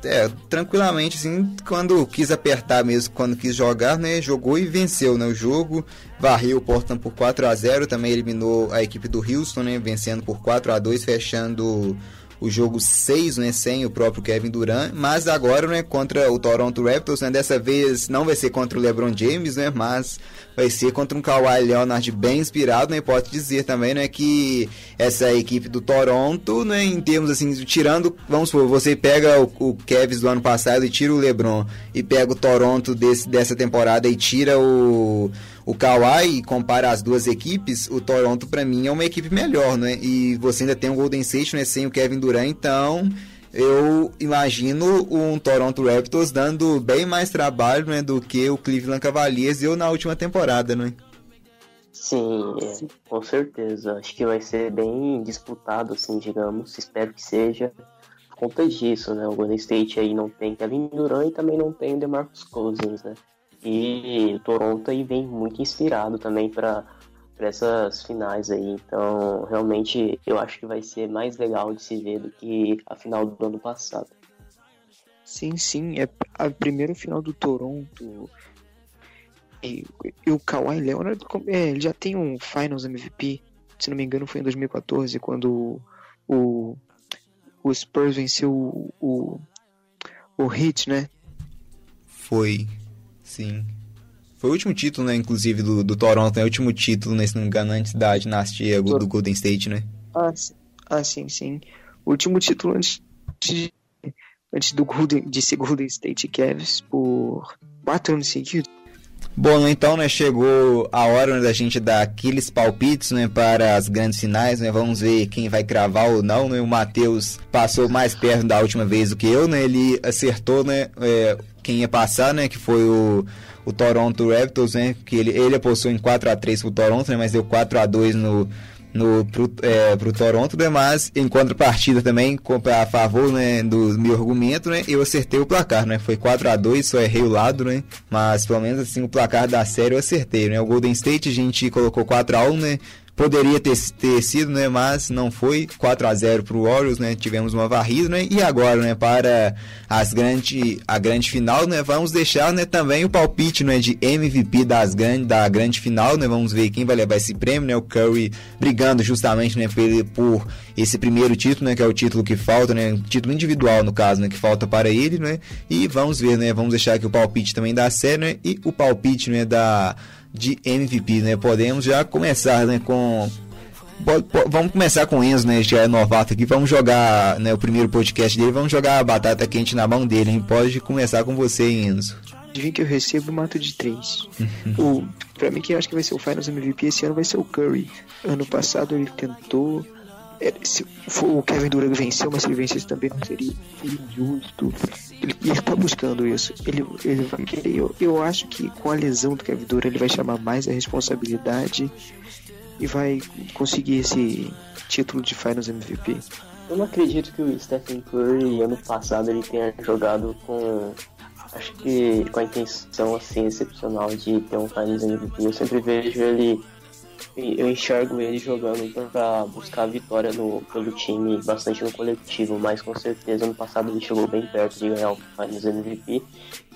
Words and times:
é, 0.03 0.29
tranquilamente, 0.49 1.17
assim, 1.17 1.55
quando 1.67 2.05
quis 2.05 2.31
apertar 2.31 2.83
mesmo, 2.83 3.13
quando 3.13 3.35
quis 3.35 3.55
jogar, 3.55 3.97
né, 3.97 4.21
jogou 4.21 4.57
e 4.57 4.65
venceu, 4.65 5.17
né, 5.17 5.25
o 5.25 5.33
jogo, 5.33 5.85
varreu 6.19 6.57
o 6.57 6.61
Portland 6.61 7.01
por 7.01 7.13
4 7.13 7.47
a 7.47 7.55
0 7.55 7.87
também 7.87 8.11
eliminou 8.11 8.71
a 8.71 8.83
equipe 8.83 9.07
do 9.07 9.19
Houston, 9.19 9.63
né, 9.63 9.79
vencendo 9.79 10.23
por 10.23 10.41
4 10.41 10.71
a 10.71 10.79
2 10.79 11.03
fechando 11.03 11.97
o 12.39 12.49
jogo 12.49 12.79
6, 12.79 13.37
né, 13.37 13.51
sem 13.51 13.85
o 13.85 13.89
próprio 13.89 14.21
Kevin 14.21 14.49
Durant, 14.49 14.91
mas 14.93 15.27
agora, 15.27 15.67
né, 15.67 15.81
contra 15.81 16.31
o 16.31 16.37
Toronto 16.37 16.83
Raptors, 16.83 17.21
né, 17.21 17.31
dessa 17.31 17.57
vez 17.57 18.09
não 18.09 18.25
vai 18.25 18.35
ser 18.35 18.49
contra 18.49 18.77
o 18.77 18.81
LeBron 18.81 19.11
James, 19.15 19.55
né, 19.55 19.71
mas 19.73 20.19
vai 20.55 20.69
ser 20.69 20.91
contra 20.91 21.17
um 21.17 21.21
Kawhi 21.21 21.63
Leonard 21.63 22.11
bem 22.11 22.39
inspirado, 22.39 22.93
né, 22.93 23.01
pode 23.01 23.29
dizer 23.31 23.63
também, 23.63 23.93
né, 23.93 24.07
que 24.07 24.69
essa 24.97 25.33
equipe 25.33 25.67
do 25.67 25.81
Toronto, 25.81 26.63
né, 26.63 26.83
em 26.83 27.01
termos 27.01 27.31
assim, 27.31 27.51
tirando, 27.63 28.15
vamos 28.29 28.49
supor, 28.49 28.67
você 28.67 28.95
pega 28.95 29.39
o, 29.41 29.51
o 29.59 29.75
Kevin 29.75 30.19
do 30.19 30.27
ano 30.27 30.41
passado 30.41 30.85
e 30.85 30.89
tira 30.89 31.13
o 31.13 31.17
LeBron 31.17 31.65
e 31.93 32.03
pega 32.03 32.31
o 32.31 32.35
Toronto 32.35 32.93
desse, 32.93 33.27
dessa 33.27 33.55
temporada 33.55 34.07
e 34.07 34.15
tira 34.15 34.59
o 34.59 35.31
o 35.67 35.75
Kawhi 35.75 36.41
compara 36.43 36.91
as 36.91 37.01
duas 37.01 37.27
equipes, 37.27 37.89
o 37.91 37.99
Toronto 37.99 38.47
para 38.47 38.63
mim 38.63 38.87
é 38.87 38.91
uma 38.91 39.03
equipe 39.03 39.29
melhor, 39.29 39.77
né? 39.77 39.99
E 40.01 40.37
você 40.37 40.63
ainda 40.63 40.77
tem 40.77 40.89
o 40.89 40.95
Golden 40.95 41.19
State, 41.19 41.57
né, 41.57 41.65
sem 41.65 41.85
o 41.85 41.91
Kevin 41.91 42.21
Durant, 42.21 42.47
então 42.47 43.09
eu 43.53 44.09
imagino 44.17 45.05
um 45.11 45.37
Toronto 45.37 45.85
Raptors 45.85 46.31
dando 46.31 46.79
bem 46.79 47.05
mais 47.05 47.29
trabalho, 47.29 47.85
né, 47.85 48.01
do 48.01 48.21
que 48.21 48.49
o 48.49 48.57
Cleveland 48.57 49.01
Cavaliers 49.01 49.59
deu 49.59 49.75
na 49.75 49.89
última 49.89 50.15
temporada, 50.15 50.73
né? 50.73 50.93
Sim, 51.91 52.55
é, 52.61 52.87
com 53.09 53.21
certeza. 53.21 53.95
Acho 53.95 54.15
que 54.15 54.25
vai 54.25 54.39
ser 54.39 54.71
bem 54.71 55.21
disputado, 55.21 55.91
assim, 55.91 56.17
digamos. 56.17 56.77
Espero 56.77 57.13
que 57.13 57.21
seja 57.21 57.73
por 58.29 58.37
conta 58.37 58.65
disso, 58.69 59.13
né? 59.13 59.27
O 59.27 59.35
Golden 59.35 59.57
State 59.57 59.99
aí 59.99 60.13
não 60.13 60.29
tem 60.29 60.55
Kevin 60.55 60.87
Durant 60.87 61.27
e 61.27 61.31
também 61.31 61.57
não 61.57 61.73
tem 61.73 61.95
o 61.95 61.99
DeMarcus 61.99 62.45
Cousins, 62.45 63.03
né? 63.03 63.15
E 63.63 64.33
o 64.35 64.39
Toronto 64.39 64.89
aí 64.89 65.03
vem 65.03 65.25
muito 65.25 65.61
inspirado 65.61 66.17
também 66.17 66.49
para 66.49 66.85
essas 67.39 68.03
finais 68.03 68.49
aí. 68.51 68.69
Então, 68.69 69.45
realmente, 69.45 70.19
eu 70.25 70.39
acho 70.39 70.59
que 70.59 70.65
vai 70.65 70.81
ser 70.81 71.09
mais 71.09 71.37
legal 71.37 71.73
de 71.73 71.81
se 71.81 72.01
ver 72.01 72.19
do 72.19 72.29
que 72.31 72.77
a 72.85 72.95
final 72.95 73.25
do 73.25 73.45
ano 73.45 73.59
passado. 73.59 74.07
Sim, 75.23 75.57
sim. 75.57 75.99
É 75.99 76.07
a 76.35 76.49
primeira 76.49 76.95
final 76.95 77.21
do 77.21 77.33
Toronto. 77.33 78.29
E, 79.61 79.85
e 80.25 80.31
o 80.31 80.39
Kawhi 80.39 80.79
Leonard 80.79 81.25
é, 81.47 81.69
ele 81.69 81.81
já 81.81 81.93
tem 81.93 82.15
um 82.15 82.37
Finals 82.39 82.85
MVP. 82.85 83.41
Se 83.77 83.89
não 83.89 83.97
me 83.97 84.03
engano, 84.03 84.25
foi 84.25 84.41
em 84.41 84.43
2014, 84.43 85.19
quando 85.19 85.81
o, 86.27 86.75
o 87.63 87.73
Spurs 87.73 88.15
venceu 88.15 88.51
o, 88.51 88.93
o, 88.99 89.39
o 90.37 90.53
Heat, 90.53 90.89
né? 90.89 91.09
Foi. 92.05 92.67
Sim. 93.27 93.65
Foi 94.37 94.49
o 94.49 94.53
último 94.53 94.73
título, 94.73 95.05
né, 95.05 95.15
inclusive, 95.15 95.61
do, 95.61 95.83
do 95.83 95.95
Toronto, 95.95 96.35
né? 96.35 96.43
O 96.43 96.45
último 96.45 96.71
título, 96.71 97.13
né, 97.13 97.27
se 97.27 97.35
não 97.35 97.41
me 97.41 97.47
engano, 97.47 97.73
antes 97.73 97.93
da 97.93 98.17
dinastia 98.17 98.81
do, 98.81 99.05
Golden 99.05 99.33
State, 99.33 99.67
né? 99.67 99.83
Ah, 100.15 100.31
sim, 100.33 100.53
ah, 100.89 101.03
sim, 101.03 101.27
sim. 101.27 101.61
O 102.05 102.11
último 102.11 102.39
título 102.39 102.75
antes 102.75 103.01
de, 103.41 103.73
antes 104.53 104.71
do 104.71 104.85
Golden, 104.85 105.29
de 105.29 105.41
ser 105.41 105.57
Golden 105.57 105.87
State 105.87 106.27
Cavs 106.29 106.81
por 106.81 107.57
quatro 107.83 108.13
anos 108.13 108.27
seguidos. 108.27 108.76
Bom, 109.39 109.67
então, 109.67 109.95
né, 109.95 110.09
chegou 110.09 110.89
a 110.91 111.05
hora 111.05 111.35
né, 111.35 111.41
da 111.41 111.53
gente 111.53 111.79
dar 111.79 112.01
aqueles 112.01 112.49
palpites, 112.49 113.11
né, 113.11 113.27
para 113.31 113.75
as 113.75 113.87
grandes 113.87 114.19
finais, 114.19 114.59
né, 114.59 114.71
vamos 114.71 115.01
ver 115.01 115.27
quem 115.27 115.47
vai 115.47 115.63
cravar 115.63 116.09
ou 116.09 116.23
não, 116.23 116.49
né, 116.49 116.59
o 116.59 116.65
Matheus 116.65 117.37
passou 117.51 117.87
mais 117.87 118.15
perto 118.15 118.47
da 118.47 118.59
última 118.59 118.83
vez 118.83 119.11
do 119.11 119.15
que 119.15 119.27
eu, 119.27 119.47
né, 119.47 119.63
ele 119.63 119.99
acertou, 120.01 120.63
né, 120.63 120.87
é, 120.99 121.37
quem 121.61 121.81
ia 121.81 121.87
passar, 121.87 122.33
né, 122.33 122.47
que 122.47 122.57
foi 122.57 122.83
o, 122.83 123.27
o 123.63 123.71
Toronto 123.71 124.27
Raptors, 124.31 124.73
né, 124.73 124.95
que 125.05 125.15
ele, 125.15 125.29
ele 125.29 125.55
apostou 125.55 125.91
em 125.91 125.99
4 125.99 126.31
a 126.31 126.35
3 126.35 126.63
pro 126.63 126.71
Toronto, 126.71 127.11
né, 127.11 127.15
mas 127.15 127.33
deu 127.33 127.43
4 127.43 127.77
a 127.77 127.85
2 127.85 128.15
no 128.15 128.49
no, 128.93 129.25
pro, 129.25 129.51
é, 129.61 129.95
pro 129.95 130.11
Toronto, 130.11 130.57
né? 130.57 130.69
Mas 130.69 131.11
em 131.15 131.27
contrapartida 131.27 132.01
também, 132.01 132.39
a 132.81 132.85
favor 132.85 133.31
né, 133.31 133.63
do 133.63 133.97
meu 133.99 134.13
argumento, 134.13 134.69
né? 134.69 134.83
Eu 134.87 135.01
acertei 135.01 135.39
o 135.39 135.45
placar, 135.45 135.85
né? 135.85 135.99
Foi 135.99 136.17
4 136.17 136.49
a 136.49 136.55
2 136.55 136.85
só 136.85 136.99
errei 136.99 137.21
o 137.21 137.29
lado, 137.29 137.65
né? 137.65 137.83
Mas 138.09 138.45
pelo 138.45 138.61
menos 138.61 138.79
assim, 138.79 139.01
o 139.01 139.09
placar 139.09 139.47
da 139.47 139.63
série 139.65 139.95
eu 139.95 139.99
acertei, 139.99 140.49
né? 140.49 140.59
O 140.59 140.65
Golden 140.65 140.91
State 140.91 141.29
a 141.29 141.33
gente 141.33 141.69
colocou 141.69 142.05
4 142.05 142.37
a 142.37 142.43
1 142.43 142.57
né? 142.57 142.79
Poderia 143.17 143.59
ter, 143.59 143.75
ter 143.99 144.21
sido, 144.21 144.51
né? 144.51 144.69
Mas 144.69 145.09
não 145.09 145.31
foi. 145.31 145.67
4 145.79 146.07
a 146.07 146.13
0 146.13 146.43
para 146.43 146.55
o 146.55 146.61
Warriors, 146.65 146.99
né? 146.99 147.15
Tivemos 147.15 147.51
uma 147.51 147.67
varrida, 147.67 148.07
né? 148.07 148.27
E 148.29 148.43
agora, 148.43 148.79
né? 148.79 148.93
Para 148.93 149.55
as 149.89 150.13
grande, 150.13 150.79
a 150.87 150.99
grande 150.99 151.31
final, 151.31 151.65
né? 151.65 151.81
Vamos 151.81 152.11
deixar, 152.11 152.53
né? 152.53 152.63
Também 152.63 153.05
o 153.05 153.09
palpite, 153.09 153.63
né? 153.63 153.79
De 153.79 153.97
MVP 153.99 154.63
das 154.65 154.93
grande, 154.93 155.25
da 155.25 155.49
grande 155.49 155.81
final, 155.81 156.15
né? 156.15 156.27
Vamos 156.27 156.53
ver 156.53 156.69
quem 156.69 156.85
vai 156.85 156.95
levar 156.95 157.15
esse 157.15 157.33
prêmio, 157.33 157.67
né? 157.67 157.75
O 157.75 157.81
Curry 157.81 158.31
brigando 158.59 159.01
justamente, 159.01 159.57
né? 159.57 159.67
Por, 159.67 160.05
por 160.13 160.47
esse 160.77 160.99
primeiro 160.99 161.35
título, 161.35 161.71
né? 161.71 161.75
Que 161.75 161.81
é 161.81 161.87
o 161.87 161.93
título 161.93 162.23
que 162.23 162.35
falta, 162.35 162.75
né? 162.75 162.99
Título 163.09 163.33
individual, 163.33 163.83
no 163.83 163.91
caso, 163.91 164.21
né? 164.21 164.29
Que 164.29 164.37
falta 164.37 164.67
para 164.67 164.89
ele, 164.91 165.17
né? 165.17 165.39
E 165.67 165.87
vamos 165.87 166.19
ver, 166.19 166.37
né? 166.37 166.53
Vamos 166.53 166.69
deixar 166.69 166.93
aqui 166.93 167.07
o 167.07 167.09
palpite 167.09 167.55
também 167.55 167.73
da 167.73 167.89
série, 167.89 168.17
né? 168.17 168.35
E 168.45 168.59
o 168.63 168.71
palpite, 168.71 169.31
né? 169.31 169.43
Da 169.43 169.95
de 170.37 170.59
MVP, 170.63 171.21
né? 171.21 171.35
Podemos 171.35 171.83
já 171.85 172.03
começar, 172.03 172.65
né, 172.65 172.79
com 172.83 173.29
vamos 174.49 174.71
começar 174.71 175.07
com 175.07 175.19
o 175.19 175.23
Enzo, 175.23 175.47
né? 175.47 175.63
Já 175.63 175.83
é 175.83 175.87
novato 175.87 176.33
aqui. 176.33 176.45
Vamos 176.45 176.69
jogar, 176.69 177.39
né, 177.39 177.53
o 177.53 177.57
primeiro 177.57 177.89
podcast 177.89 178.37
dele, 178.37 178.51
vamos 178.51 178.71
jogar 178.71 178.99
a 178.99 179.03
batata 179.03 179.47
quente 179.47 179.75
na 179.75 179.87
mão 179.87 180.05
dele, 180.05 180.31
hein? 180.31 180.45
Pode 180.47 180.79
começar 180.79 181.23
com 181.23 181.35
você, 181.35 181.69
Enzo. 181.69 182.15
Adivinha 182.49 182.71
que 182.71 182.81
eu 182.81 182.85
recebo 182.85 183.31
mato 183.31 183.59
de 183.59 183.73
três. 183.73 184.27
o, 184.77 185.03
pra 185.37 185.51
mim, 185.51 185.61
quem 185.61 185.75
acho 185.75 185.87
que 185.87 185.95
vai 185.95 186.03
ser 186.03 186.15
o 186.15 186.19
Finals 186.19 186.47
MVP 186.47 186.87
esse 186.87 187.05
ano 187.05 187.15
vai 187.15 187.23
ser 187.23 187.37
o 187.37 187.43
Curry. 187.43 187.89
Ano 188.23 188.45
passado 188.45 188.95
ele 188.95 189.09
tentou. 189.17 189.85
É, 190.39 190.53
se 190.63 190.85
o 191.23 191.41
Kevin 191.41 191.69
Durant 191.69 191.95
venceu, 191.95 192.29
mas 192.31 192.43
se 192.43 192.47
ele 192.47 192.55
vencesse 192.55 192.85
também 192.85 193.09
não 193.09 193.25
seria 193.25 193.53
injusto. 193.83 194.73
Ele, 195.21 195.35
ele 195.43 195.61
tá 195.61 195.75
buscando 195.75 196.27
isso. 196.27 196.53
Ele, 196.65 196.85
ele 197.03 197.23
vai 197.23 197.43
querer. 197.43 197.75
Eu, 197.75 197.95
eu 197.99 198.21
acho 198.21 198.47
que 198.47 198.69
com 198.69 198.91
a 198.91 198.95
lesão 198.95 199.35
do 199.35 199.43
Kevin 199.43 199.65
Durant 199.65 199.85
ele 199.85 199.97
vai 199.97 200.09
chamar 200.09 200.37
mais 200.39 200.67
a 200.67 200.71
responsabilidade 200.71 201.91
e 202.79 202.87
vai 202.87 203.19
conseguir 203.53 203.99
esse 203.99 204.53
título 204.87 205.21
de 205.23 205.33
Finals 205.33 205.67
MVP. 205.67 206.17
Eu 206.69 206.77
não 206.77 206.85
acredito 206.85 207.31
que 207.33 207.41
o 207.41 207.59
Stephen 207.59 208.01
Curry 208.01 208.61
ano 208.61 208.77
passado 208.77 209.31
ele 209.31 209.41
tenha 209.41 209.73
jogado 209.81 210.35
com 210.45 210.93
acho 211.53 211.73
que 211.75 212.25
com 212.29 212.39
a 212.39 212.43
intenção 212.43 213.15
assim 213.15 213.45
excepcional 213.45 214.09
de 214.09 214.41
ter 214.41 214.57
um 214.57 214.67
Finals 214.67 215.03
MVP. 215.03 215.45
Eu 215.45 215.53
sempre 215.53 215.81
vejo 215.81 216.21
ele 216.21 216.61
eu 217.37 217.69
enxergo 217.69 218.19
ele 218.19 218.39
jogando 218.39 218.91
para 219.11 219.45
buscar 219.45 219.83
a 219.83 219.87
vitória 219.87 220.33
no, 220.33 220.61
pelo 220.73 220.91
time, 220.91 221.39
bastante 221.43 221.83
no 221.83 221.91
coletivo, 221.91 222.57
mas 222.57 222.81
com 222.81 222.95
certeza 222.95 223.45
no 223.45 223.53
passado 223.53 223.91
ele 223.91 224.01
chegou 224.01 224.27
bem 224.27 224.45
perto 224.47 224.79
de 224.79 224.89
ganhar 224.89 225.11
o 225.11 225.15
Finals 225.15 225.63
MVP. 225.63 226.23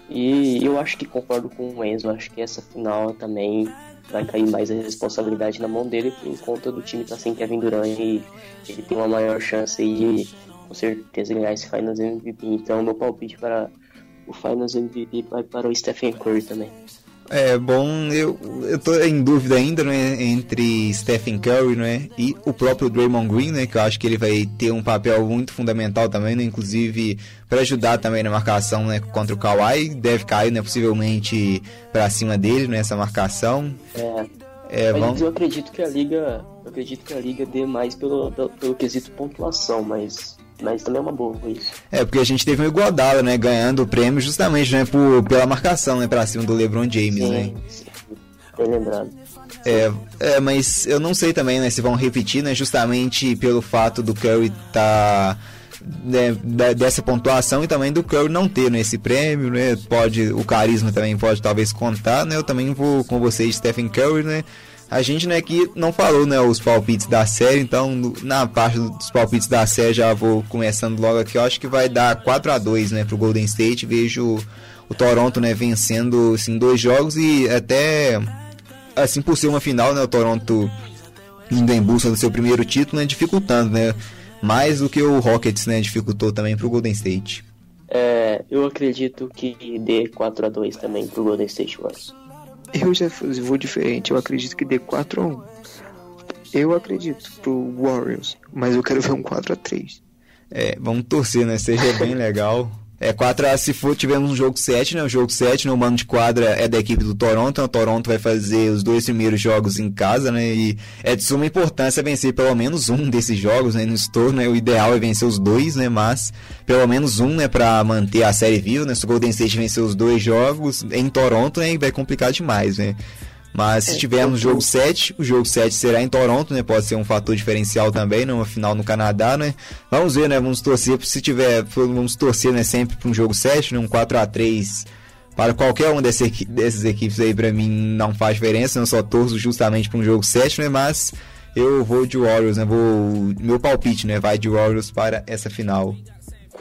E 0.07 0.63
eu 0.63 0.79
acho 0.79 0.97
que 0.97 1.05
concordo 1.05 1.49
com 1.49 1.69
o 1.69 1.83
Enzo, 1.83 2.09
acho 2.11 2.29
que 2.29 2.41
essa 2.41 2.61
final 2.61 3.13
também 3.13 3.67
vai 4.11 4.23
cair 4.23 4.47
mais 4.47 4.69
a 4.69 4.75
responsabilidade 4.75 5.59
na 5.59 5.67
mão 5.67 5.87
dele 5.87 6.11
por 6.11 6.37
conta 6.41 6.71
do 6.71 6.81
time 6.81 7.03
estar 7.03 7.15
tá 7.15 7.21
sem 7.21 7.33
Kevin 7.33 7.59
Durant 7.59 7.97
e 7.97 8.21
ele 8.67 8.81
tem 8.83 8.97
uma 8.97 9.07
maior 9.07 9.39
chance 9.39 9.83
de 9.83 10.27
com 10.67 10.73
certeza 10.75 11.33
ganhar 11.33 11.53
esse 11.53 11.69
Finals 11.69 11.99
MVP. 11.99 12.45
Então 12.45 12.83
meu 12.83 12.93
palpite 12.93 13.37
para 13.37 13.71
o 14.27 14.33
Finals 14.33 14.75
MVP 14.75 15.25
vai 15.29 15.43
para 15.43 15.67
o 15.67 15.75
Stephen 15.75 16.13
Curry 16.13 16.43
também. 16.43 16.69
É 17.29 17.57
bom, 17.57 17.87
eu, 18.11 18.37
eu 18.63 18.77
tô 18.77 18.93
em 18.99 19.23
dúvida 19.23 19.55
ainda, 19.55 19.85
né, 19.85 20.21
entre 20.21 20.93
Stephen 20.93 21.39
Curry, 21.39 21.77
né, 21.77 22.09
e 22.17 22.35
o 22.45 22.51
próprio 22.51 22.89
Draymond 22.89 23.29
Green, 23.29 23.51
né, 23.51 23.65
que 23.65 23.77
eu 23.77 23.81
acho 23.81 23.97
que 23.97 24.05
ele 24.05 24.17
vai 24.17 24.45
ter 24.57 24.71
um 24.71 24.83
papel 24.83 25.25
muito 25.25 25.53
fundamental 25.53 26.09
também, 26.09 26.35
né, 26.35 26.43
inclusive 26.43 27.17
para 27.47 27.61
ajudar 27.61 27.99
também 27.99 28.21
na 28.21 28.29
marcação, 28.29 28.85
né, 28.85 28.99
contra 28.99 29.33
o 29.33 29.37
Kawhi, 29.37 29.89
deve 29.95 30.25
cair, 30.25 30.51
né, 30.51 30.61
possivelmente 30.61 31.63
para 31.93 32.09
cima 32.09 32.37
dele 32.37 32.67
nessa 32.67 32.95
né, 32.95 32.99
marcação. 32.99 33.73
É. 33.95 34.25
É, 34.73 34.93
mas 34.93 35.01
vamos... 35.01 35.21
eu 35.21 35.27
acredito 35.27 35.69
que 35.69 35.81
a 35.81 35.87
liga, 35.87 36.45
eu 36.63 36.69
acredito 36.69 37.03
que 37.03 37.13
a 37.13 37.19
liga 37.19 37.45
dê 37.45 37.65
mais 37.65 37.93
pelo, 37.93 38.31
pelo, 38.31 38.49
pelo 38.49 38.73
quesito 38.73 39.11
pontuação, 39.11 39.83
mas 39.83 40.37
mas 40.61 40.83
também 40.83 40.99
é 40.99 41.01
uma 41.01 41.11
boa 41.11 41.37
isso. 41.47 41.71
É, 41.91 42.05
porque 42.05 42.19
a 42.19 42.23
gente 42.23 42.45
teve 42.45 42.61
um 42.61 42.67
igualdado, 42.67 43.21
né? 43.23 43.37
Ganhando 43.37 43.83
o 43.83 43.87
prêmio 43.87 44.21
justamente, 44.21 44.71
né? 44.71 44.85
Por, 44.85 45.23
pela 45.23 45.45
marcação, 45.45 45.99
né? 45.99 46.07
Pra 46.07 46.25
cima 46.25 46.43
do 46.43 46.53
LeBron 46.53 46.89
James, 46.89 47.15
sim, 47.15 47.29
né? 47.29 47.53
Sim, 47.67 47.85
bem 48.57 48.67
lembrado. 48.67 49.09
É, 49.65 49.91
é, 50.19 50.39
mas 50.39 50.85
eu 50.85 50.99
não 50.99 51.13
sei 51.13 51.33
também, 51.33 51.59
né? 51.59 51.69
Se 51.69 51.81
vão 51.81 51.95
repetir, 51.95 52.43
né? 52.43 52.55
Justamente 52.55 53.35
pelo 53.35 53.61
fato 53.61 54.01
do 54.01 54.13
Curry 54.13 54.51
tá... 54.71 55.37
Né, 56.05 56.33
dessa 56.75 57.01
pontuação 57.01 57.63
e 57.63 57.67
também 57.67 57.91
do 57.91 58.03
Curry 58.03 58.29
não 58.29 58.47
ter 58.47 58.69
né, 58.69 58.81
esse 58.81 58.99
prêmio, 58.99 59.49
né? 59.49 59.75
Pode, 59.89 60.31
o 60.31 60.43
carisma 60.43 60.91
também 60.91 61.17
pode 61.17 61.41
talvez 61.41 61.73
contar, 61.73 62.23
né? 62.23 62.35
Eu 62.35 62.43
também 62.43 62.71
vou 62.71 63.03
com 63.03 63.19
vocês, 63.19 63.55
Stephen 63.55 63.89
Curry, 63.89 64.21
né? 64.21 64.43
A 64.91 65.01
gente, 65.01 65.25
né, 65.25 65.41
que 65.41 65.71
não 65.73 65.93
falou, 65.93 66.25
né, 66.25 66.37
os 66.41 66.59
palpites 66.59 67.07
da 67.07 67.25
série, 67.25 67.61
então 67.61 68.13
na 68.23 68.45
parte 68.45 68.77
dos 68.77 69.09
palpites 69.09 69.47
da 69.47 69.65
série 69.65 69.93
já 69.93 70.13
vou 70.13 70.43
começando 70.49 70.99
logo 70.99 71.17
aqui. 71.17 71.37
Eu 71.37 71.43
acho 71.43 71.61
que 71.61 71.65
vai 71.65 71.87
dar 71.87 72.21
4 72.21 72.51
a 72.51 72.57
2 72.57 72.91
né, 72.91 73.05
pro 73.05 73.15
Golden 73.15 73.45
State. 73.45 73.85
Vejo 73.85 74.37
o 74.89 74.93
Toronto, 74.93 75.39
né, 75.39 75.53
vencendo, 75.53 76.33
assim, 76.35 76.57
dois 76.57 76.81
jogos 76.81 77.15
e 77.15 77.49
até, 77.49 78.19
assim, 78.93 79.21
por 79.21 79.37
ser 79.37 79.47
uma 79.47 79.61
final, 79.61 79.95
né, 79.95 80.01
o 80.01 80.07
Toronto 80.09 80.69
indo 81.49 81.71
em 81.71 81.81
busca 81.81 82.09
do 82.09 82.17
seu 82.17 82.29
primeiro 82.29 82.65
título, 82.65 82.99
né, 82.99 83.05
dificultando, 83.05 83.71
né, 83.71 83.95
mais 84.43 84.79
do 84.79 84.89
que 84.89 85.01
o 85.01 85.21
Rockets, 85.21 85.67
né, 85.67 85.79
dificultou 85.79 86.33
também 86.33 86.57
pro 86.57 86.69
Golden 86.69 86.91
State. 86.91 87.45
É, 87.87 88.43
eu 88.51 88.65
acredito 88.65 89.29
que 89.33 89.79
dê 89.79 90.09
4 90.09 90.45
a 90.45 90.49
2 90.49 90.75
também 90.75 91.07
pro 91.07 91.23
Golden 91.23 91.45
State 91.45 91.77
Warriors. 91.77 92.13
Eu 92.73 92.93
já 92.93 93.07
vou 93.41 93.57
diferente, 93.57 94.11
eu 94.11 94.17
acredito 94.17 94.55
que 94.55 94.65
dê 94.65 94.79
4 94.79 95.21
a 95.21 95.25
1 95.25 95.43
Eu 96.53 96.73
acredito 96.73 97.31
pro 97.41 97.73
Warriors, 97.77 98.37
mas 98.53 98.75
eu 98.75 98.83
quero 98.83 99.01
ver 99.01 99.11
um 99.11 99.21
4 99.21 99.53
a 99.53 99.55
3 99.55 100.01
É, 100.49 100.77
vamos 100.79 101.03
torcer, 101.03 101.45
né? 101.45 101.57
Seja 101.57 101.93
bem 101.99 102.15
legal. 102.15 102.71
É 103.03 103.11
4 103.11 103.47
a 103.47 103.57
se 103.57 103.73
for 103.73 103.95
tivemos 103.95 104.29
um 104.29 104.35
jogo 104.35 104.55
7, 104.59 104.95
né? 104.95 105.01
O 105.01 105.09
jogo 105.09 105.31
7 105.31 105.65
no 105.65 105.75
mano 105.75 105.97
de 105.97 106.05
quadra 106.05 106.51
é 106.51 106.67
da 106.67 106.77
equipe 106.77 107.03
do 107.03 107.15
Toronto, 107.15 107.49
então 107.49 107.65
o 107.65 107.67
Toronto 107.67 108.07
vai 108.07 108.19
fazer 108.19 108.69
os 108.69 108.83
dois 108.83 109.05
primeiros 109.05 109.41
jogos 109.41 109.79
em 109.79 109.89
casa, 109.89 110.31
né? 110.31 110.53
E 110.53 110.77
é 111.03 111.15
de 111.15 111.23
suma 111.23 111.47
importância 111.47 112.03
vencer 112.03 112.31
pelo 112.31 112.53
menos 112.53 112.89
um 112.89 113.09
desses 113.09 113.39
jogos, 113.39 113.73
né? 113.73 113.87
No 113.87 113.95
Store, 113.95 114.31
né? 114.31 114.47
O 114.47 114.55
ideal 114.55 114.93
é 114.93 114.99
vencer 114.99 115.27
os 115.27 115.39
dois, 115.39 115.75
né? 115.75 115.89
Mas 115.89 116.31
pelo 116.63 116.87
menos 116.87 117.19
um, 117.19 117.29
né? 117.29 117.47
Pra 117.47 117.83
manter 117.83 118.21
a 118.21 118.31
série 118.31 118.59
viva, 118.59 118.85
né? 118.85 118.93
Se 118.93 119.03
o 119.03 119.07
Golden 119.07 119.31
State 119.31 119.57
vencer 119.57 119.81
os 119.81 119.95
dois 119.95 120.21
jogos 120.21 120.85
em 120.91 121.09
Toronto, 121.09 121.59
né? 121.59 121.75
Vai 121.79 121.91
complicar 121.91 122.31
demais, 122.31 122.77
né? 122.77 122.95
Mas 123.53 123.85
se 123.85 123.91
é, 123.91 123.97
tivermos 123.97 124.39
jogo 124.39 124.61
7, 124.61 125.15
o 125.17 125.23
jogo 125.23 125.45
7 125.45 125.73
será 125.73 126.01
em 126.01 126.07
Toronto, 126.07 126.53
né? 126.53 126.63
Pode 126.63 126.85
ser 126.85 126.95
um 126.95 127.03
fator 127.03 127.35
diferencial 127.35 127.91
também, 127.91 128.25
numa 128.25 128.45
final 128.45 128.73
no 128.73 128.83
Canadá, 128.83 129.37
né? 129.37 129.53
Vamos 129.89 130.15
ver, 130.15 130.29
né? 130.29 130.39
Vamos 130.39 130.61
torcer, 130.61 130.97
se 131.03 131.21
tiver, 131.21 131.63
vamos 131.63 132.15
torcer, 132.15 132.53
né, 132.53 132.63
sempre 132.63 132.95
para 132.95 133.09
um 133.09 133.13
jogo 133.13 133.33
7, 133.33 133.73
né? 133.73 133.79
Um 133.79 133.87
4 133.87 134.17
a 134.17 134.25
3 134.25 134.85
para 135.35 135.53
qualquer 135.53 135.89
uma 135.89 136.01
dessas, 136.01 136.29
dessas 136.47 136.83
equipes 136.83 137.19
aí, 137.19 137.33
para 137.33 137.51
mim 137.51 137.69
não 137.69 138.13
faz 138.13 138.35
diferença, 138.35 138.79
eu 138.79 138.85
só 138.85 139.01
torço 139.01 139.39
justamente 139.39 139.89
para 139.89 139.99
um 139.99 140.03
jogo 140.03 140.23
7, 140.23 140.61
né? 140.61 140.69
Mas 140.69 141.13
eu 141.55 141.83
vou 141.83 142.05
de 142.05 142.17
Warriors, 142.17 142.57
né? 142.57 142.65
Vou, 142.65 143.33
meu 143.39 143.59
palpite, 143.59 144.07
né? 144.07 144.19
Vai 144.19 144.37
de 144.37 144.49
Warriors 144.49 144.91
para 144.91 145.23
essa 145.27 145.49
final. 145.49 145.95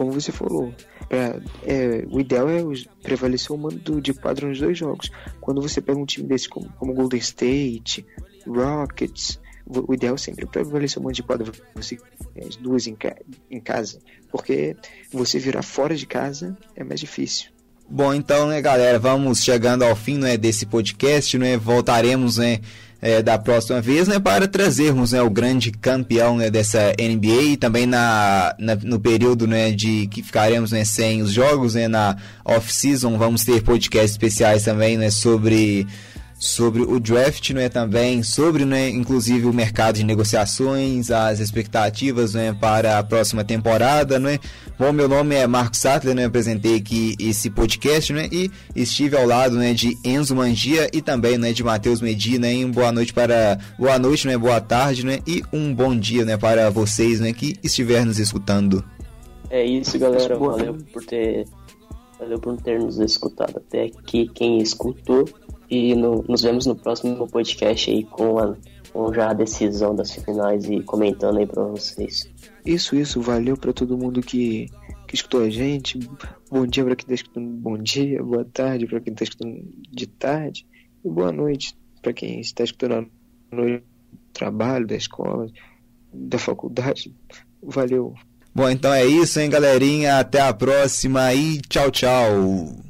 Como 0.01 0.13
você 0.13 0.33
falou, 0.33 0.75
é, 1.11 1.39
é, 1.63 2.07
o 2.11 2.21
ideal 2.21 2.49
é 2.49 2.63
prevalecer 3.03 3.53
o 3.55 3.59
mando 3.59 4.01
de 4.01 4.15
quadro 4.15 4.49
nos 4.49 4.59
dois 4.59 4.79
jogos. 4.79 5.11
Quando 5.43 5.61
você 5.61 5.79
pega 5.79 5.99
um 5.99 6.07
time 6.07 6.27
desse 6.27 6.49
como, 6.49 6.73
como 6.79 6.95
Golden 6.95 7.21
State, 7.21 8.07
Rockets, 8.47 9.39
o 9.67 9.93
ideal 9.93 10.15
é 10.15 10.17
sempre 10.17 10.47
prevalecer 10.47 10.99
o 10.99 11.03
mando 11.03 11.17
de 11.17 11.23
quadro 11.23 11.53
você 11.75 11.99
as 12.43 12.57
duas 12.57 12.87
em, 12.87 12.95
ca 12.95 13.15
em 13.51 13.61
casa, 13.61 13.99
porque 14.33 14.75
você 15.13 15.39
virar 15.39 15.61
fora 15.61 15.95
de 15.95 16.07
casa 16.07 16.57
é 16.75 16.83
mais 16.83 16.99
difícil. 16.99 17.51
Bom, 17.87 18.15
então, 18.15 18.49
né, 18.49 18.63
galera, 18.63 18.99
vamos 18.99 19.45
chegando 19.45 19.83
ao 19.83 19.95
fim 19.95 20.17
né, 20.17 20.39
desse 20.39 20.65
podcast, 20.65 21.37
né? 21.37 21.59
Voltaremos, 21.59 22.39
né? 22.39 22.61
É, 23.03 23.23
da 23.23 23.39
próxima 23.39 23.81
vez, 23.81 24.07
né, 24.07 24.19
para 24.19 24.47
trazermos 24.47 25.13
né, 25.13 25.23
o 25.23 25.31
grande 25.31 25.71
campeão 25.71 26.37
né, 26.37 26.51
dessa 26.51 26.93
NBA 26.99 27.43
e 27.43 27.57
também 27.57 27.87
na, 27.87 28.55
na, 28.59 28.77
no 28.77 29.01
período 29.01 29.47
né, 29.47 29.71
de 29.71 30.07
que 30.09 30.23
ficaremos 30.23 30.73
né, 30.73 30.85
sem 30.85 31.23
os 31.23 31.33
jogos, 31.33 31.75
né, 31.75 31.89
na 31.89 32.17
off-season, 32.45 33.17
vamos 33.17 33.45
ter 33.45 33.63
podcasts 33.63 34.13
especiais 34.13 34.65
também 34.65 34.99
né, 34.99 35.11
sobre 35.11 35.87
sobre 36.41 36.81
o 36.81 36.99
draft, 36.99 37.51
não 37.51 37.61
é 37.61 37.69
também. 37.69 38.23
Sobre, 38.23 38.65
né, 38.65 38.89
inclusive 38.89 39.47
o 39.47 39.53
mercado 39.53 39.97
de 39.97 40.05
negociações, 40.05 41.11
as 41.11 41.39
expectativas, 41.39 42.33
né, 42.33 42.57
para 42.59 42.99
a 42.99 43.05
próxima 43.05 43.45
temporada, 43.45 44.19
né? 44.19 44.41
Bom, 44.79 44.91
meu 44.91 45.07
nome 45.07 45.35
é 45.35 45.47
Marcos 45.47 45.81
Sattler, 45.81 46.15
né, 46.15 46.25
apresentei 46.25 46.77
aqui 46.77 47.15
esse 47.21 47.51
podcast, 47.51 48.15
né, 48.15 48.27
e 48.33 48.51
estive 48.75 49.19
ao 49.19 49.27
lado, 49.27 49.57
né, 49.57 49.75
de 49.75 49.95
Enzo 50.03 50.35
Mangia 50.35 50.89
e 50.95 51.03
também, 51.03 51.37
né, 51.37 51.53
de 51.53 51.63
Matheus 51.63 52.01
Medina, 52.01 52.49
hein? 52.49 52.71
Boa 52.71 52.91
noite 52.91 53.13
para 53.13 53.59
boa 53.79 53.99
noite, 53.99 54.27
né, 54.27 54.39
boa 54.39 54.63
tarde, 54.63 55.05
né, 55.05 55.19
e 55.27 55.43
um 55.53 55.75
bom 55.75 55.95
dia, 55.95 56.25
né, 56.25 56.39
para 56.39 56.71
vocês, 56.71 57.21
né, 57.21 57.35
que 57.35 57.55
estiver 57.63 58.07
nos 58.07 58.19
escutando. 58.19 58.83
É 59.51 59.63
isso, 59.63 59.99
galera, 59.99 60.39
valeu 60.39 60.79
por 60.91 61.05
ter 61.05 61.45
valeu 62.19 62.39
por 62.39 62.57
ter 62.61 62.79
nos 62.79 62.99
escutado 62.99 63.57
até 63.57 63.85
aqui, 63.85 64.31
quem 64.35 64.59
escutou 64.59 65.27
e 65.71 65.95
no, 65.95 66.25
nos 66.29 66.43
vemos 66.43 66.67
no 66.67 66.75
próximo 66.75 67.29
podcast 67.29 67.91
aí 67.91 68.05
com, 68.05 68.39
a, 68.39 68.57
com 68.93 69.13
já 69.15 69.31
a 69.31 69.35
decisão 69.35 69.95
das 69.95 70.13
finais 70.13 70.65
e 70.69 70.81
comentando 70.81 71.39
aí 71.39 71.47
pra 71.47 71.63
vocês. 71.65 72.29
Isso, 72.67 72.97
isso. 72.97 73.21
Valeu 73.21 73.57
para 73.57 73.73
todo 73.73 73.97
mundo 73.97 74.21
que, 74.21 74.69
que 75.07 75.15
escutou 75.15 75.43
a 75.43 75.49
gente. 75.49 75.99
Bom 76.51 76.67
dia 76.67 76.85
para 76.85 76.97
quem 76.97 77.07
tá 77.07 77.15
escutando 77.15 77.47
bom 77.47 77.79
dia. 77.79 78.23
Boa 78.23 78.45
tarde 78.45 78.87
para 78.87 79.01
quem 79.01 79.15
tá 79.15 79.23
escutando 79.23 79.63
de 79.91 80.07
tarde. 80.07 80.67
E 81.05 81.09
boa 81.09 81.31
noite 81.31 81.77
para 82.03 82.13
quem 82.13 82.41
está 82.41 82.65
escutando 82.65 83.09
no 83.53 83.81
trabalho, 84.33 84.87
da 84.87 84.97
escola, 84.97 85.47
da 86.13 86.39
faculdade. 86.39 87.15
Valeu. 87.63 88.15
Bom, 88.53 88.69
então 88.69 88.93
é 88.93 89.07
isso, 89.07 89.39
hein, 89.39 89.49
galerinha. 89.49 90.19
Até 90.19 90.41
a 90.41 90.53
próxima 90.53 91.33
e 91.33 91.61
tchau, 91.61 91.91
tchau. 91.91 92.90